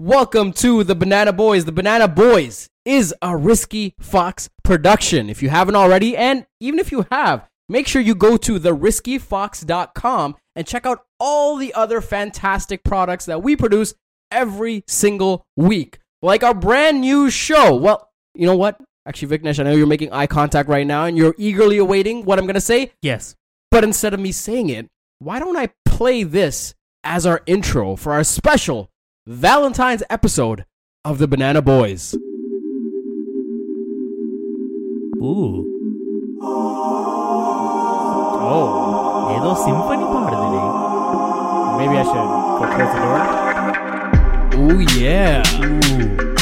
Welcome 0.00 0.54
to 0.54 0.82
the 0.82 0.94
Banana 0.94 1.30
Boys. 1.30 1.66
The 1.66 1.72
Banana 1.72 2.08
Boys 2.08 2.70
is 2.86 3.14
a 3.20 3.36
Risky 3.36 3.92
Fox 4.00 4.48
production. 4.62 5.28
If 5.28 5.42
you 5.42 5.50
haven't 5.50 5.76
already, 5.76 6.16
and 6.16 6.46
even 6.58 6.78
if 6.78 6.90
you 6.90 7.04
have, 7.12 7.46
make 7.68 7.86
sure 7.86 8.00
you 8.00 8.14
go 8.14 8.38
to 8.38 8.58
theriskyfox.com 8.58 10.36
and 10.56 10.66
check 10.66 10.86
out 10.86 11.04
all 11.18 11.56
the 11.56 11.74
other 11.74 12.00
fantastic 12.00 12.82
products 12.82 13.26
that 13.26 13.42
we 13.42 13.56
produce 13.56 13.92
every 14.32 14.84
single 14.88 15.44
week. 15.54 15.98
Like 16.22 16.42
our 16.42 16.54
brand 16.54 17.02
new 17.02 17.28
show. 17.28 17.76
Well, 17.76 18.08
you 18.34 18.46
know 18.46 18.56
what? 18.56 18.80
Actually, 19.04 19.36
Viknesh, 19.36 19.60
I 19.60 19.64
know 19.64 19.72
you're 19.72 19.86
making 19.86 20.14
eye 20.14 20.26
contact 20.26 20.70
right 20.70 20.86
now 20.86 21.04
and 21.04 21.18
you're 21.18 21.34
eagerly 21.36 21.76
awaiting 21.76 22.24
what 22.24 22.38
I'm 22.38 22.46
going 22.46 22.54
to 22.54 22.62
say. 22.62 22.92
Yes. 23.02 23.36
But 23.70 23.84
instead 23.84 24.14
of 24.14 24.20
me 24.20 24.32
saying 24.32 24.70
it, 24.70 24.88
why 25.18 25.38
don't 25.38 25.58
I 25.58 25.68
play 25.84 26.22
this 26.22 26.74
as 27.04 27.26
our 27.26 27.42
intro 27.44 27.96
for 27.96 28.14
our 28.14 28.24
special 28.24 28.90
Valentine's 29.29 30.03
episode 30.09 30.65
of 31.03 31.17
the 31.17 31.27
Banana 31.27 31.61
Boys? 31.61 32.15
Ooh. 35.21 35.53
Oh, 38.47 38.67
ఏదో 39.35 39.51
symphony 39.65 40.05
పాడుతుంది 40.13 40.61
maybe 41.77 41.95
I 42.01 42.05
should 42.09 42.27
go 42.59 42.65
close 42.73 42.93
the 42.95 43.01
door. 43.05 43.21
Oh, 44.57 44.79
yeah. 45.01 45.41
Oh! 45.61 46.38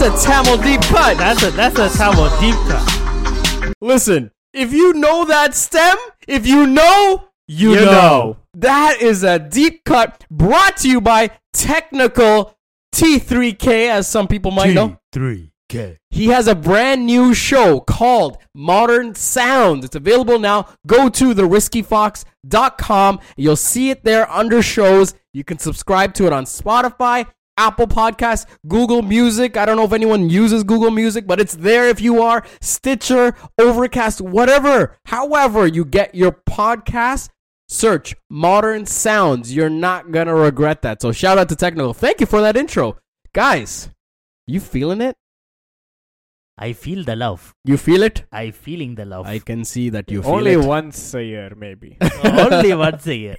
That's 0.00 0.24
a 0.24 0.26
Tamil 0.26 0.56
deep 0.62 0.80
cut. 0.80 1.18
That's 1.18 1.42
a 1.42 1.50
that's 1.50 1.78
a 1.78 1.90
Tamil 1.90 2.30
deep 2.40 2.54
cut. 2.54 3.74
Listen, 3.82 4.30
if 4.54 4.72
you 4.72 4.94
know 4.94 5.26
that 5.26 5.54
stem, 5.54 5.94
if 6.26 6.46
you 6.46 6.66
know, 6.66 7.24
you, 7.46 7.74
You 7.74 7.84
know. 7.84 7.84
know. 7.84 8.36
That 8.54 9.02
is 9.02 9.24
a 9.24 9.38
deep 9.38 9.84
cut 9.84 10.24
brought 10.30 10.78
to 10.78 10.88
you 10.88 11.02
by 11.02 11.32
Technical 11.52 12.56
T3K, 12.94 13.90
as 13.90 14.08
some 14.08 14.26
people 14.26 14.52
might 14.52 14.72
know. 14.72 14.96
T3K. 15.14 15.98
He 16.08 16.28
has 16.28 16.48
a 16.48 16.54
brand 16.54 17.04
new 17.04 17.34
show 17.34 17.80
called 17.80 18.38
Modern 18.54 19.14
Sounds. 19.14 19.84
It's 19.84 19.96
available 19.96 20.38
now. 20.38 20.66
Go 20.86 21.10
to 21.10 21.34
theriskyfox.com. 21.34 23.20
You'll 23.36 23.56
see 23.56 23.90
it 23.90 24.04
there 24.04 24.30
under 24.30 24.62
shows. 24.62 25.12
You 25.34 25.44
can 25.44 25.58
subscribe 25.58 26.14
to 26.14 26.26
it 26.26 26.32
on 26.32 26.44
Spotify, 26.44 27.26
Apple 27.60 27.86
Podcasts, 27.86 28.46
Google 28.66 29.02
Music. 29.02 29.58
I 29.58 29.66
don't 29.66 29.76
know 29.76 29.84
if 29.84 29.92
anyone 29.92 30.30
uses 30.30 30.64
Google 30.64 30.90
Music, 30.90 31.26
but 31.26 31.38
it's 31.38 31.54
there 31.54 31.88
if 31.88 32.00
you 32.00 32.22
are. 32.22 32.42
Stitcher, 32.62 33.34
Overcast, 33.58 34.22
whatever. 34.22 34.96
However, 35.04 35.66
you 35.66 35.84
get 35.84 36.14
your 36.14 36.32
podcast. 36.32 37.28
Search 37.68 38.16
Modern 38.30 38.86
Sounds. 38.86 39.54
You're 39.54 39.68
not 39.68 40.10
going 40.10 40.26
to 40.26 40.34
regret 40.34 40.80
that. 40.82 41.02
So 41.02 41.12
shout 41.12 41.36
out 41.36 41.50
to 41.50 41.56
Technical. 41.56 41.92
Thank 41.92 42.20
you 42.20 42.26
for 42.26 42.40
that 42.40 42.56
intro. 42.56 42.96
Guys, 43.34 43.90
you 44.46 44.58
feeling 44.58 45.02
it? 45.02 45.16
I 46.59 46.71
feel 46.73 47.03
the 47.03 47.15
love. 47.17 47.53
You 47.65 47.77
feel 47.77 48.01
it? 48.03 48.23
I 48.31 48.51
feeling 48.51 48.95
the 48.95 49.05
love. 49.05 49.25
I 49.27 49.39
can 49.39 49.65
see 49.65 49.89
that 49.89 50.09
you 50.09 50.21
feel 50.23 50.31
Only 50.35 50.53
it. 50.53 50.63
once 50.75 51.13
a 51.13 51.23
year, 51.23 51.53
maybe. 51.57 51.97
Only 52.23 52.73
once 52.73 53.05
a 53.07 53.15
year. 53.15 53.35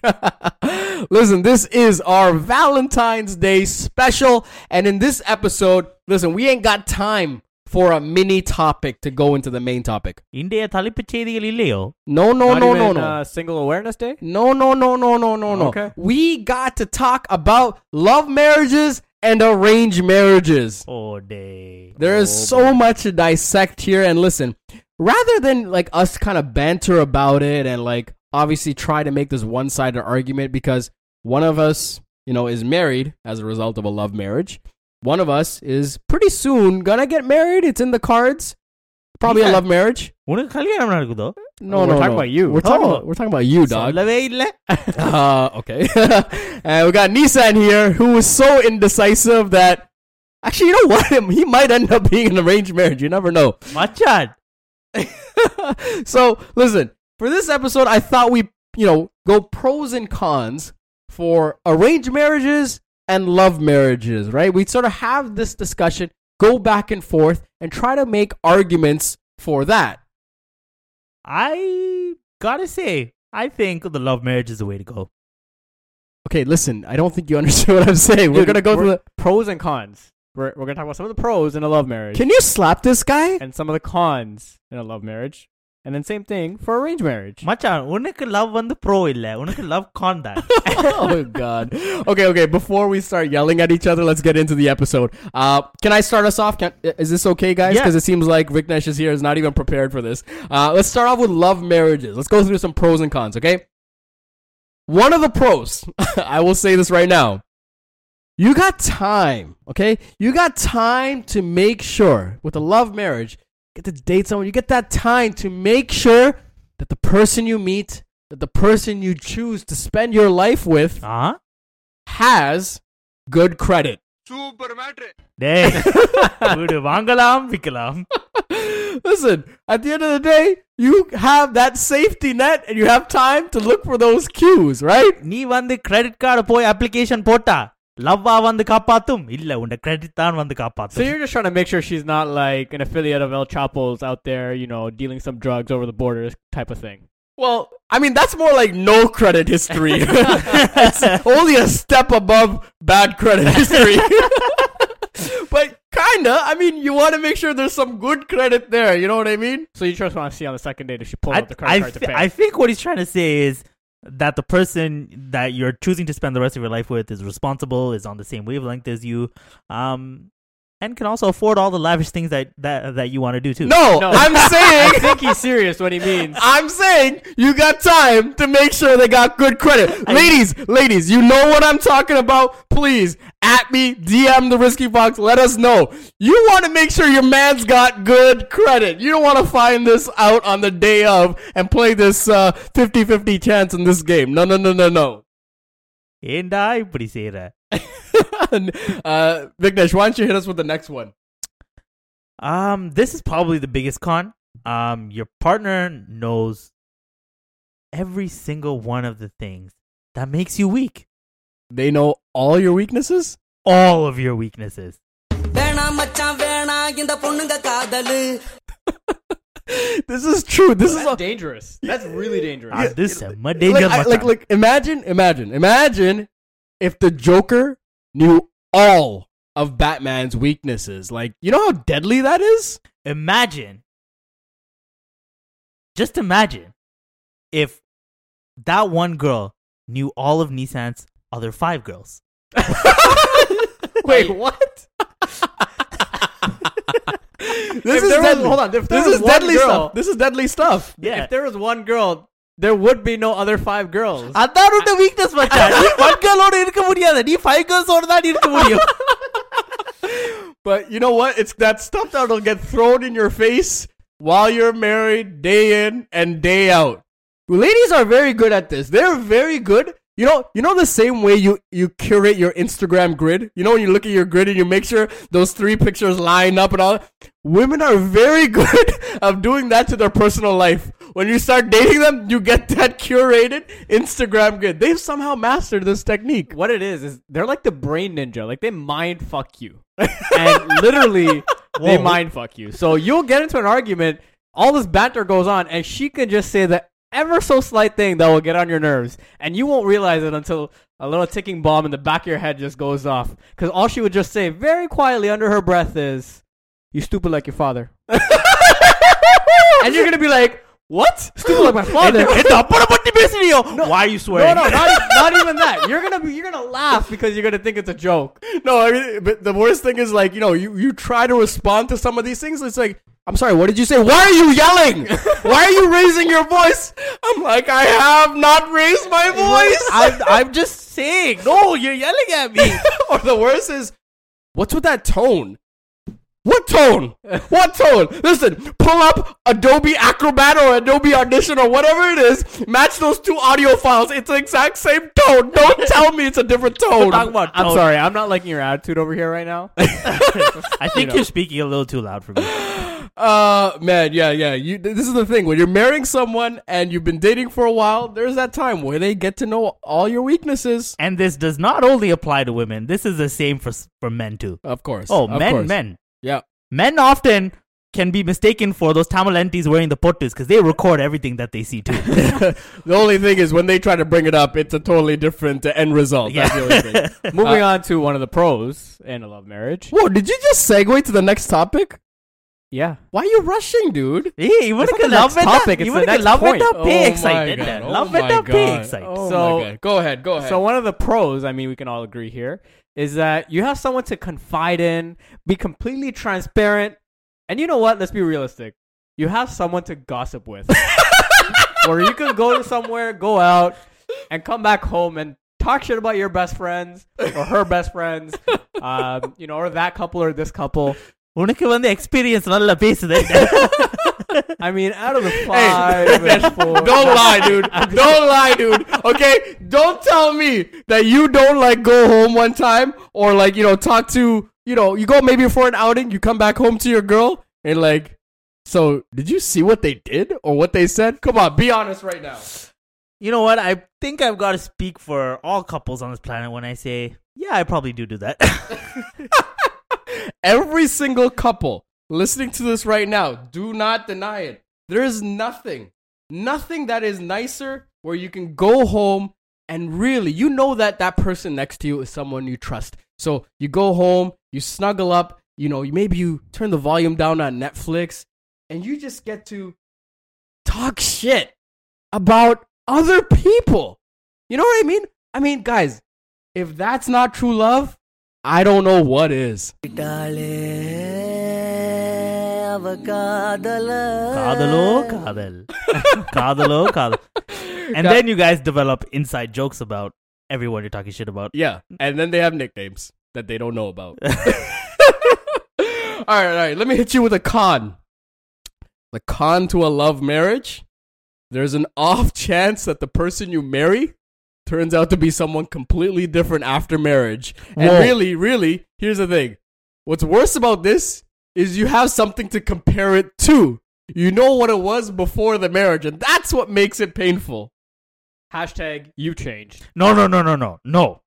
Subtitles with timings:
[1.11, 4.45] listen, this is our Valentine's Day special.
[4.71, 9.35] And in this episode, listen, we ain't got time for a mini topic to go
[9.35, 10.17] into the main topic.
[10.43, 11.81] இன்றைய தலைப்புச் செய்திகள் இல்லையோ
[12.19, 13.07] No, no, Not no, no, even, no.
[13.07, 14.13] Uh, Single Awareness Day.
[14.37, 15.67] No, no, no, no, no, no, no.
[15.73, 15.89] Okay.
[16.11, 16.21] We
[16.55, 17.73] got to talk about
[18.09, 20.84] love marriages and arranged marriages.
[20.88, 21.94] Oh day.
[21.98, 24.04] There is Oh, so much to dissect here.
[24.04, 24.56] And listen,
[25.00, 29.30] rather than like us kind of banter about it and like obviously try to make
[29.30, 30.90] this one sided argument because
[31.24, 34.60] one of us, you know, is married as a result of a love marriage.
[35.02, 37.64] One of us is pretty soon gonna get married.
[37.64, 38.56] It's in the cards.
[39.23, 39.55] Probably a Yeah.
[39.57, 40.03] love marriage.
[40.31, 41.29] உனக்கு கல்யாணம் நடக்குதோ
[41.73, 42.19] No, Oh, we're no, talking no.
[42.19, 42.45] about you.
[42.55, 42.91] We're talking Oh.
[42.91, 43.85] about we're talking about you, dog.
[43.89, 44.43] சொல்லவே இல்ல
[45.21, 45.81] Uh, okay.
[46.71, 49.77] and we got Nissan here, who is so indecisive that
[50.49, 51.07] actually, you know what?
[51.39, 53.03] He might end up being an arranged marriage.
[53.07, 53.49] You never know.
[53.79, 54.29] மச்சான்
[56.15, 58.41] so listen, for this episode, I thought we,
[58.77, 60.63] you know, go pros and cons
[61.09, 64.53] for arranged marriages and love marriages, right?
[64.53, 66.11] We sort of have this discussion,
[66.46, 70.00] go back and forth, and try to make arguments for that.
[71.26, 75.10] I gotta say I think the love marriage is the way to go.
[76.30, 78.32] Okay, listen, I don't think you understand what I'm saying.
[78.32, 79.02] we're Dude, gonna go through the.
[79.18, 80.10] pros and cons.
[80.36, 82.40] We're, we're gonna talk about some of the pros in a love marriage Can you
[82.40, 83.32] slap this guy?
[83.42, 85.50] and some of the cons in a love marriage,
[85.84, 87.40] and then same thing for arranged marriage.
[87.50, 90.22] மச்சான் உனக்கு love வந்து pro இல்ல உனக்கு love Khan
[91.04, 91.68] oh god.
[92.12, 92.46] Okay, okay.
[92.46, 95.10] Before we start yelling at each other, let's get into the episode.
[95.34, 96.58] Uh, can I start us off?
[96.62, 96.72] Can,
[97.04, 97.76] is this okay, guys?
[97.76, 98.02] Because yeah.
[98.04, 100.24] it seems like Viknesh is here is not even prepared for this.
[100.50, 102.16] Uh, let's start off with love marriages.
[102.18, 103.38] Let's go through some pros and cons.
[103.38, 103.58] Okay.
[104.86, 105.86] One of the pros,
[106.18, 107.42] I will say this right now.
[108.38, 109.98] You got time, okay?
[110.18, 113.38] You got time to make sure with a love marriage
[113.77, 114.47] get to date someone.
[114.47, 116.27] You get that time to make sure
[116.79, 117.91] that the person you meet,
[118.31, 121.21] that the person you choose to spend your life with ah
[122.07, 122.63] has
[123.29, 123.99] good credit.
[125.45, 125.75] டேய்
[126.61, 127.99] வீடு வாங்கலாம் விக்கலாம்
[129.07, 129.39] Listen,
[129.73, 130.45] at the end of the day,
[130.85, 135.17] you have that safety net and you have time to look for those cues, right?
[135.33, 137.59] நீ வந்து credit card போய் application போட்டா
[138.07, 141.69] லவ்வா வந்து காப்பாத்தும் இல்ல உண்ட கிரெடிட் தான் வந்து So காப்பாத்தும் you're just trying to make
[141.73, 145.37] sure she's not like an affiliate of El Chapo's out there, you know, dealing some
[145.45, 146.99] drugs over the border type of thing.
[147.43, 147.61] Well,
[147.95, 149.97] I mean, that's more like no credit history.
[150.87, 151.03] it's
[151.35, 152.51] only a step above
[152.93, 153.97] bad credit history.
[155.55, 155.67] but
[155.99, 159.17] kinda, I mean, you want to make sure there's some good credit there, you know
[159.17, 159.67] what I mean?
[159.75, 161.49] So you just want to see on the second date if she pulls I, out
[161.49, 162.15] the credit I, card to thi- pay.
[162.25, 163.65] I think what he's trying to say is
[164.04, 167.24] that the person that you're choosing to spend the rest of your life with is
[167.24, 169.32] responsible, is on the same wavelength as you.
[169.70, 170.32] Um,
[170.82, 173.54] and can also afford all the lavish things that that, that you want to do
[173.54, 173.68] too.
[173.68, 174.10] No, no.
[174.10, 176.36] I'm saying I think he's serious what he means.
[176.42, 180.04] I'm saying you got time to make sure they got good credit.
[180.08, 182.70] I, ladies, ladies, you know what I'm talking about.
[182.70, 185.92] Please at me, DM the Risky Fox, let us know.
[186.20, 189.00] You want to make sure your man's got good credit.
[189.00, 192.52] You don't want to find this out on the day of and play this uh,
[192.52, 194.34] 50-50 chance in this game.
[194.34, 195.26] No, no, no, no, no.
[196.24, 197.54] And I appreciate that?
[198.52, 198.70] on.
[199.04, 201.14] Uh, Vignesh, why don't you hit us with the next one?
[202.40, 204.34] Um, this is probably the biggest con.
[204.66, 206.72] Um, your partner knows
[207.94, 209.72] every single one of the things
[210.16, 211.08] that makes you weak.
[211.70, 213.38] They know all your weaknesses?
[213.66, 215.00] All of your weaknesses.
[220.08, 220.76] this is true.
[220.76, 221.80] This well, is a- dangerous.
[221.82, 222.76] That's really dangerous.
[222.76, 224.08] Yeah, this is like, dangerous.
[224.08, 226.28] Like, like, imagine, imagine, imagine
[226.80, 227.78] if the Joker
[228.14, 231.12] knew all of Batman's weaknesses.
[231.12, 232.80] Like, you know how deadly that is?
[233.06, 233.82] imagine,
[235.98, 236.74] just imagine,
[237.52, 237.82] if
[238.66, 239.56] that one girl
[239.88, 242.22] knew all of Nissan's other five girls.
[244.06, 244.88] Wait, what?
[247.84, 248.44] This If is there was- deadly.
[248.48, 249.94] hold on, this is deadly girl- stuff.
[249.94, 250.94] This is deadly stuff.
[251.00, 251.24] Yeah.
[251.24, 252.30] If there was one girl,
[252.61, 254.23] there would be no other five girls.
[254.43, 258.85] அதான் உன்னோட weakness மச்சான் நீ one girl-ஓட இருக்க முடியாது நீ five girls-ஓட தான் இருக்க முடியும்
[260.69, 261.33] But you know what?
[261.39, 263.73] It's that stuff that'll get thrown in your face
[264.29, 266.97] while you're married, day in and day out.
[267.49, 268.89] Ladies are very good at this.
[268.89, 269.87] They're very good.
[270.22, 273.50] you know, you know the same way you you curate your Instagram grid.
[273.56, 276.20] You know when you look at your grid and you make sure those three pictures
[276.20, 277.00] line up and all.
[277.44, 278.92] Women are very good
[279.24, 280.92] of doing that to their personal life.
[281.14, 284.80] When you start dating them, you get that curated Instagram grid.
[284.80, 286.54] They've somehow mastered this technique.
[286.54, 288.46] what it is is they're like the brain ninja.
[288.46, 291.42] Like they mind fuck you, and literally
[291.80, 292.72] they mind fuck you.
[292.72, 294.20] So you'll get into an argument,
[294.54, 298.18] all this banter goes on, and she can just say the ever so slight thing
[298.18, 301.62] that will get on your nerves, and you won't realize it until a little ticking
[301.62, 303.36] bomb in the back of your head just goes off.
[303.56, 306.44] Because all she would just say very quietly under her breath is,
[306.92, 310.66] "You stupid like your father," and you're gonna be like.
[310.88, 311.20] What?
[311.38, 312.26] Stupid like my father.
[313.78, 314.56] no, Why are you swearing?
[314.56, 315.88] No, no, not, not, even that.
[315.88, 318.44] You're gonna be, you're gonna laugh because you're gonna think it's a joke.
[318.66, 321.36] No, I mean, but the worst thing is like you know you you try to
[321.36, 322.62] respond to some of these things.
[322.62, 324.02] It's like I'm sorry, what did you say?
[324.02, 325.06] Why are you yelling?
[325.44, 326.94] Why are you raising your voice?
[327.24, 329.90] I'm like I have not raised my voice.
[329.92, 332.74] I'm, I'm just saying no you're yelling at me
[333.10, 333.92] or the worst is
[334.54, 335.58] what's with that tone?
[336.44, 337.14] What tone?
[337.50, 338.08] What tone?
[338.24, 342.68] Listen, pull up Adobe Acrobat or Adobe Audition or whatever it is.
[342.68, 344.10] Match those two audio files.
[344.10, 345.52] It's the exact same tone.
[345.52, 347.12] Don't tell me it's a different tone.
[347.12, 349.70] Talk about I'm sorry, I'm not liking your attitude over here right now.
[349.78, 351.16] I think know.
[351.16, 352.42] you're speaking a little too loud for me
[353.18, 354.54] Uh, man, yeah, yeah.
[354.54, 354.78] You.
[354.80, 358.08] This is the thing when you're marrying someone and you've been dating for a while.
[358.08, 360.96] There's that time where they get to know all your weaknesses.
[360.98, 364.38] and this does not only apply to women this is the same for for men
[364.38, 365.08] too Of course.
[365.12, 365.68] oh of men course.
[365.68, 366.42] men yeah.
[366.70, 367.54] Men often
[367.94, 371.64] can be mistaken for those Tamalentis wearing the potus because they record everything that they
[371.64, 371.92] see too.
[371.94, 372.56] the
[372.96, 375.94] only thing is when they try to bring it up, it's a totally different end
[375.94, 376.32] result.
[376.32, 376.48] Yeah.
[376.48, 377.34] That's the only thing.
[377.34, 379.90] Moving uh, on to one of the pros and a love marriage.
[379.90, 382.00] Whoa, did you just segue to the next topic?
[382.72, 382.96] Yeah.
[383.10, 384.32] Why are you rushing, dude?
[384.38, 385.82] Hey, you wouldn't love topic.
[385.82, 387.60] It's you wouldn't love with the oh excited.
[387.60, 389.06] Love oh with the excited.
[389.06, 390.48] Oh so go ahead, go ahead.
[390.48, 392.62] So one of the pros, I mean, we can all agree here,
[392.97, 395.17] is that you have someone to confide in,
[395.47, 396.95] be completely transparent,
[397.49, 397.99] and you know what?
[397.99, 398.75] Let's be realistic.
[399.17, 400.67] You have someone to gossip with,
[401.87, 403.77] where you can go to somewhere, go out,
[404.31, 408.35] and come back home and talk shit about your best friends or her best friends,
[408.81, 410.89] um, you know, or that couple or this couple.
[411.43, 413.19] உனக்கு வந்து experience நல்லா பேசுது
[414.60, 417.70] I mean, out of the five, and four, don't lie, dude.
[417.72, 418.86] Don't lie, dude.
[419.06, 419.58] Okay?
[419.68, 423.76] Don't tell me that you don't like go home one time or like, you know,
[423.76, 426.90] talk to, you know, you go maybe for an outing, you come back home to
[426.90, 428.18] your girl and like,
[428.66, 431.20] so did you see what they did or what they said?
[431.22, 432.38] Come on, be honest right now.
[433.20, 436.52] you know what I think I've got to speak for all couples on this planet
[436.52, 438.38] when I say yeah I probably do do that
[440.44, 444.62] Every single couple listening to this right now, do not deny it.
[444.90, 445.92] There is nothing,
[446.30, 449.34] nothing that is nicer where you can go home
[449.70, 452.98] and really, you know that that person next to you is someone you trust.
[453.18, 457.40] So you go home, you snuggle up, you know, maybe you turn the volume down
[457.40, 458.26] on Netflix,
[458.70, 459.74] and you just get to
[460.66, 461.54] talk shit
[462.12, 464.00] about other people.
[464.50, 465.06] You know what I mean?
[465.34, 466.02] I mean, guys,
[466.54, 467.98] if that's not true love,
[468.44, 469.74] I don't know what is.
[469.94, 471.21] Darling.
[472.73, 473.91] அவ காதல
[474.39, 475.55] Kadalo, kadal.
[476.37, 477.21] Kadalo, kadal.
[477.97, 480.13] And then you guys develop inside jokes about
[480.57, 481.51] everyone you're talking shit about.
[481.65, 484.19] Yeah, and then they have nicknames that they don't know about.
[484.25, 484.35] all
[486.39, 486.77] right, all right.
[486.77, 487.97] Let me hit you with a con.
[489.13, 490.85] The con to a love marriage.
[491.51, 494.15] There's an off chance that the person you marry
[494.67, 497.55] turns out to be someone completely different after marriage.
[497.77, 498.01] And Whoa.
[498.01, 499.57] really, really, here's the thing.
[500.05, 501.23] What's worse about this
[501.56, 503.80] is you have something to compare it to.
[504.14, 507.72] You know what it was before the marriage, and that's what makes it painful.
[508.54, 509.88] Hashtag you changed.
[509.96, 511.22] No, no, no, no, no, no.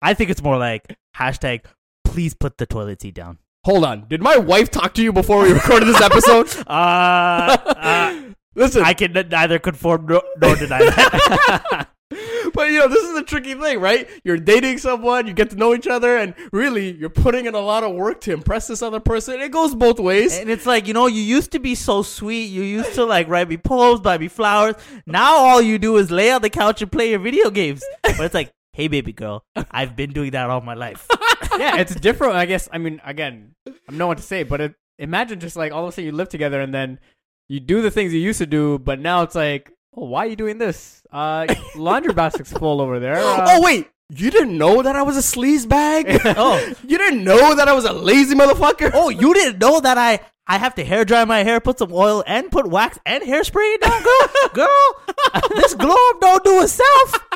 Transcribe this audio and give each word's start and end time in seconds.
I 0.00 0.14
think 0.14 0.30
it's 0.30 0.42
more 0.42 0.56
like 0.56 0.96
hashtag 1.16 1.64
please 2.04 2.34
put 2.34 2.58
the 2.58 2.66
toilet 2.66 3.02
seat 3.02 3.14
down. 3.14 3.38
Hold 3.64 3.84
on. 3.84 4.06
Did 4.08 4.22
my 4.22 4.36
wife 4.36 4.70
talk 4.70 4.94
to 4.94 5.02
you 5.02 5.12
before 5.12 5.42
we 5.42 5.52
recorded 5.52 5.88
this 5.88 6.00
episode? 6.00 6.48
Uh, 6.68 7.56
uh 7.66 8.22
Listen, 8.54 8.82
I 8.82 8.94
can 8.94 9.12
neither 9.12 9.58
confirm 9.58 10.06
nor, 10.06 10.22
nor 10.40 10.56
deny 10.56 10.78
that. 10.78 11.88
but 12.54 12.70
you 12.70 12.78
know, 12.78 12.86
this 12.86 13.02
is 13.02 13.14
the 13.14 13.22
tricky 13.22 13.54
thing, 13.54 13.80
right? 13.80 14.08
You're 14.22 14.36
dating 14.36 14.78
someone, 14.78 15.26
you 15.26 15.32
get 15.32 15.50
to 15.50 15.56
know 15.56 15.74
each 15.74 15.88
other, 15.88 16.16
and 16.16 16.34
really, 16.52 16.92
you're 16.92 17.10
putting 17.10 17.46
in 17.46 17.54
a 17.54 17.60
lot 17.60 17.82
of 17.82 17.94
work 17.94 18.20
to 18.22 18.32
impress 18.32 18.68
this 18.68 18.80
other 18.80 19.00
person. 19.00 19.40
It 19.40 19.50
goes 19.50 19.74
both 19.74 19.98
ways. 19.98 20.38
and 20.38 20.48
it's 20.48 20.66
like, 20.66 20.86
you 20.86 20.94
know, 20.94 21.08
you 21.08 21.20
used 21.20 21.50
to 21.52 21.58
be 21.58 21.74
so 21.74 22.02
sweet. 22.02 22.44
You 22.44 22.62
used 22.62 22.94
to 22.94 23.04
like 23.04 23.28
write 23.28 23.48
me 23.48 23.56
poems, 23.56 24.00
buy 24.00 24.18
me 24.18 24.28
flowers. 24.28 24.76
Now 25.04 25.36
all 25.36 25.60
you 25.60 25.78
do 25.78 25.96
is 25.96 26.10
lay 26.10 26.30
on 26.30 26.42
the 26.42 26.50
couch 26.50 26.80
and 26.80 26.92
play 26.92 27.10
your 27.10 27.18
video 27.18 27.50
games. 27.50 27.82
But 28.02 28.20
it's 28.20 28.34
like, 28.34 28.52
hey, 28.72 28.86
baby 28.86 29.12
girl, 29.12 29.44
I've 29.70 29.96
been 29.96 30.12
doing 30.12 30.30
that 30.30 30.48
all 30.48 30.60
my 30.60 30.74
life. 30.74 31.08
yeah, 31.58 31.78
it's 31.78 31.94
different. 31.96 32.34
I 32.34 32.46
guess. 32.46 32.68
I 32.72 32.78
mean, 32.78 33.00
again, 33.04 33.56
I'm 33.88 33.98
no 33.98 34.06
one 34.06 34.16
to 34.16 34.22
say, 34.22 34.44
but 34.44 34.60
it, 34.60 34.74
imagine 34.98 35.40
just 35.40 35.56
like 35.56 35.72
all 35.72 35.82
of 35.82 35.88
a 35.88 35.92
sudden 35.92 36.04
you 36.04 36.12
live 36.12 36.28
together 36.28 36.60
and 36.60 36.72
then 36.72 37.00
you 37.48 37.58
do 37.58 37.82
the 37.82 37.90
things 37.90 38.12
you 38.14 38.20
used 38.20 38.38
to 38.38 38.46
do, 38.46 38.78
but 38.78 39.00
now 39.00 39.22
it's 39.22 39.34
like, 39.34 39.72
oh, 39.96 40.04
why 40.04 40.26
are 40.26 40.28
you 40.28 40.36
doing 40.36 40.58
this? 40.58 41.02
Uh, 41.10 41.46
laundry 41.76 42.12
basket's 42.12 42.52
full 42.52 42.80
over 42.80 43.00
there. 43.00 43.16
Uh, 43.26 43.44
oh 43.48 43.62
wait, 43.62 43.88
you 44.10 44.30
didn't 44.30 44.56
know 44.56 44.82
that 44.82 44.94
I 44.94 45.02
was 45.02 45.16
a 45.16 45.20
sleaze 45.20 45.68
bag? 45.68 46.20
Oh. 46.36 46.74
you 46.86 46.98
didn't 46.98 47.24
know 47.24 47.54
that 47.54 47.68
I 47.68 47.72
was 47.72 47.84
a 47.84 47.92
lazy 47.92 48.34
motherfucker? 48.34 48.90
Oh, 48.94 49.08
you 49.08 49.34
didn't 49.34 49.58
know 49.58 49.80
that 49.80 49.98
I 49.98 50.20
I 50.46 50.58
have 50.58 50.74
to 50.76 50.84
hair 50.84 51.04
dry 51.04 51.24
my 51.24 51.42
hair, 51.42 51.58
put 51.60 51.78
some 51.78 51.92
oil, 51.92 52.22
and 52.26 52.50
put 52.50 52.68
wax 52.68 52.98
and 53.04 53.24
hairspray 53.24 53.80
down, 53.80 54.02
girl. 54.02 54.50
girl, 54.54 55.40
this 55.56 55.74
glow 55.74 55.96
up 56.10 56.20
don't 56.20 56.44
do 56.44 56.62
itself. 56.62 57.26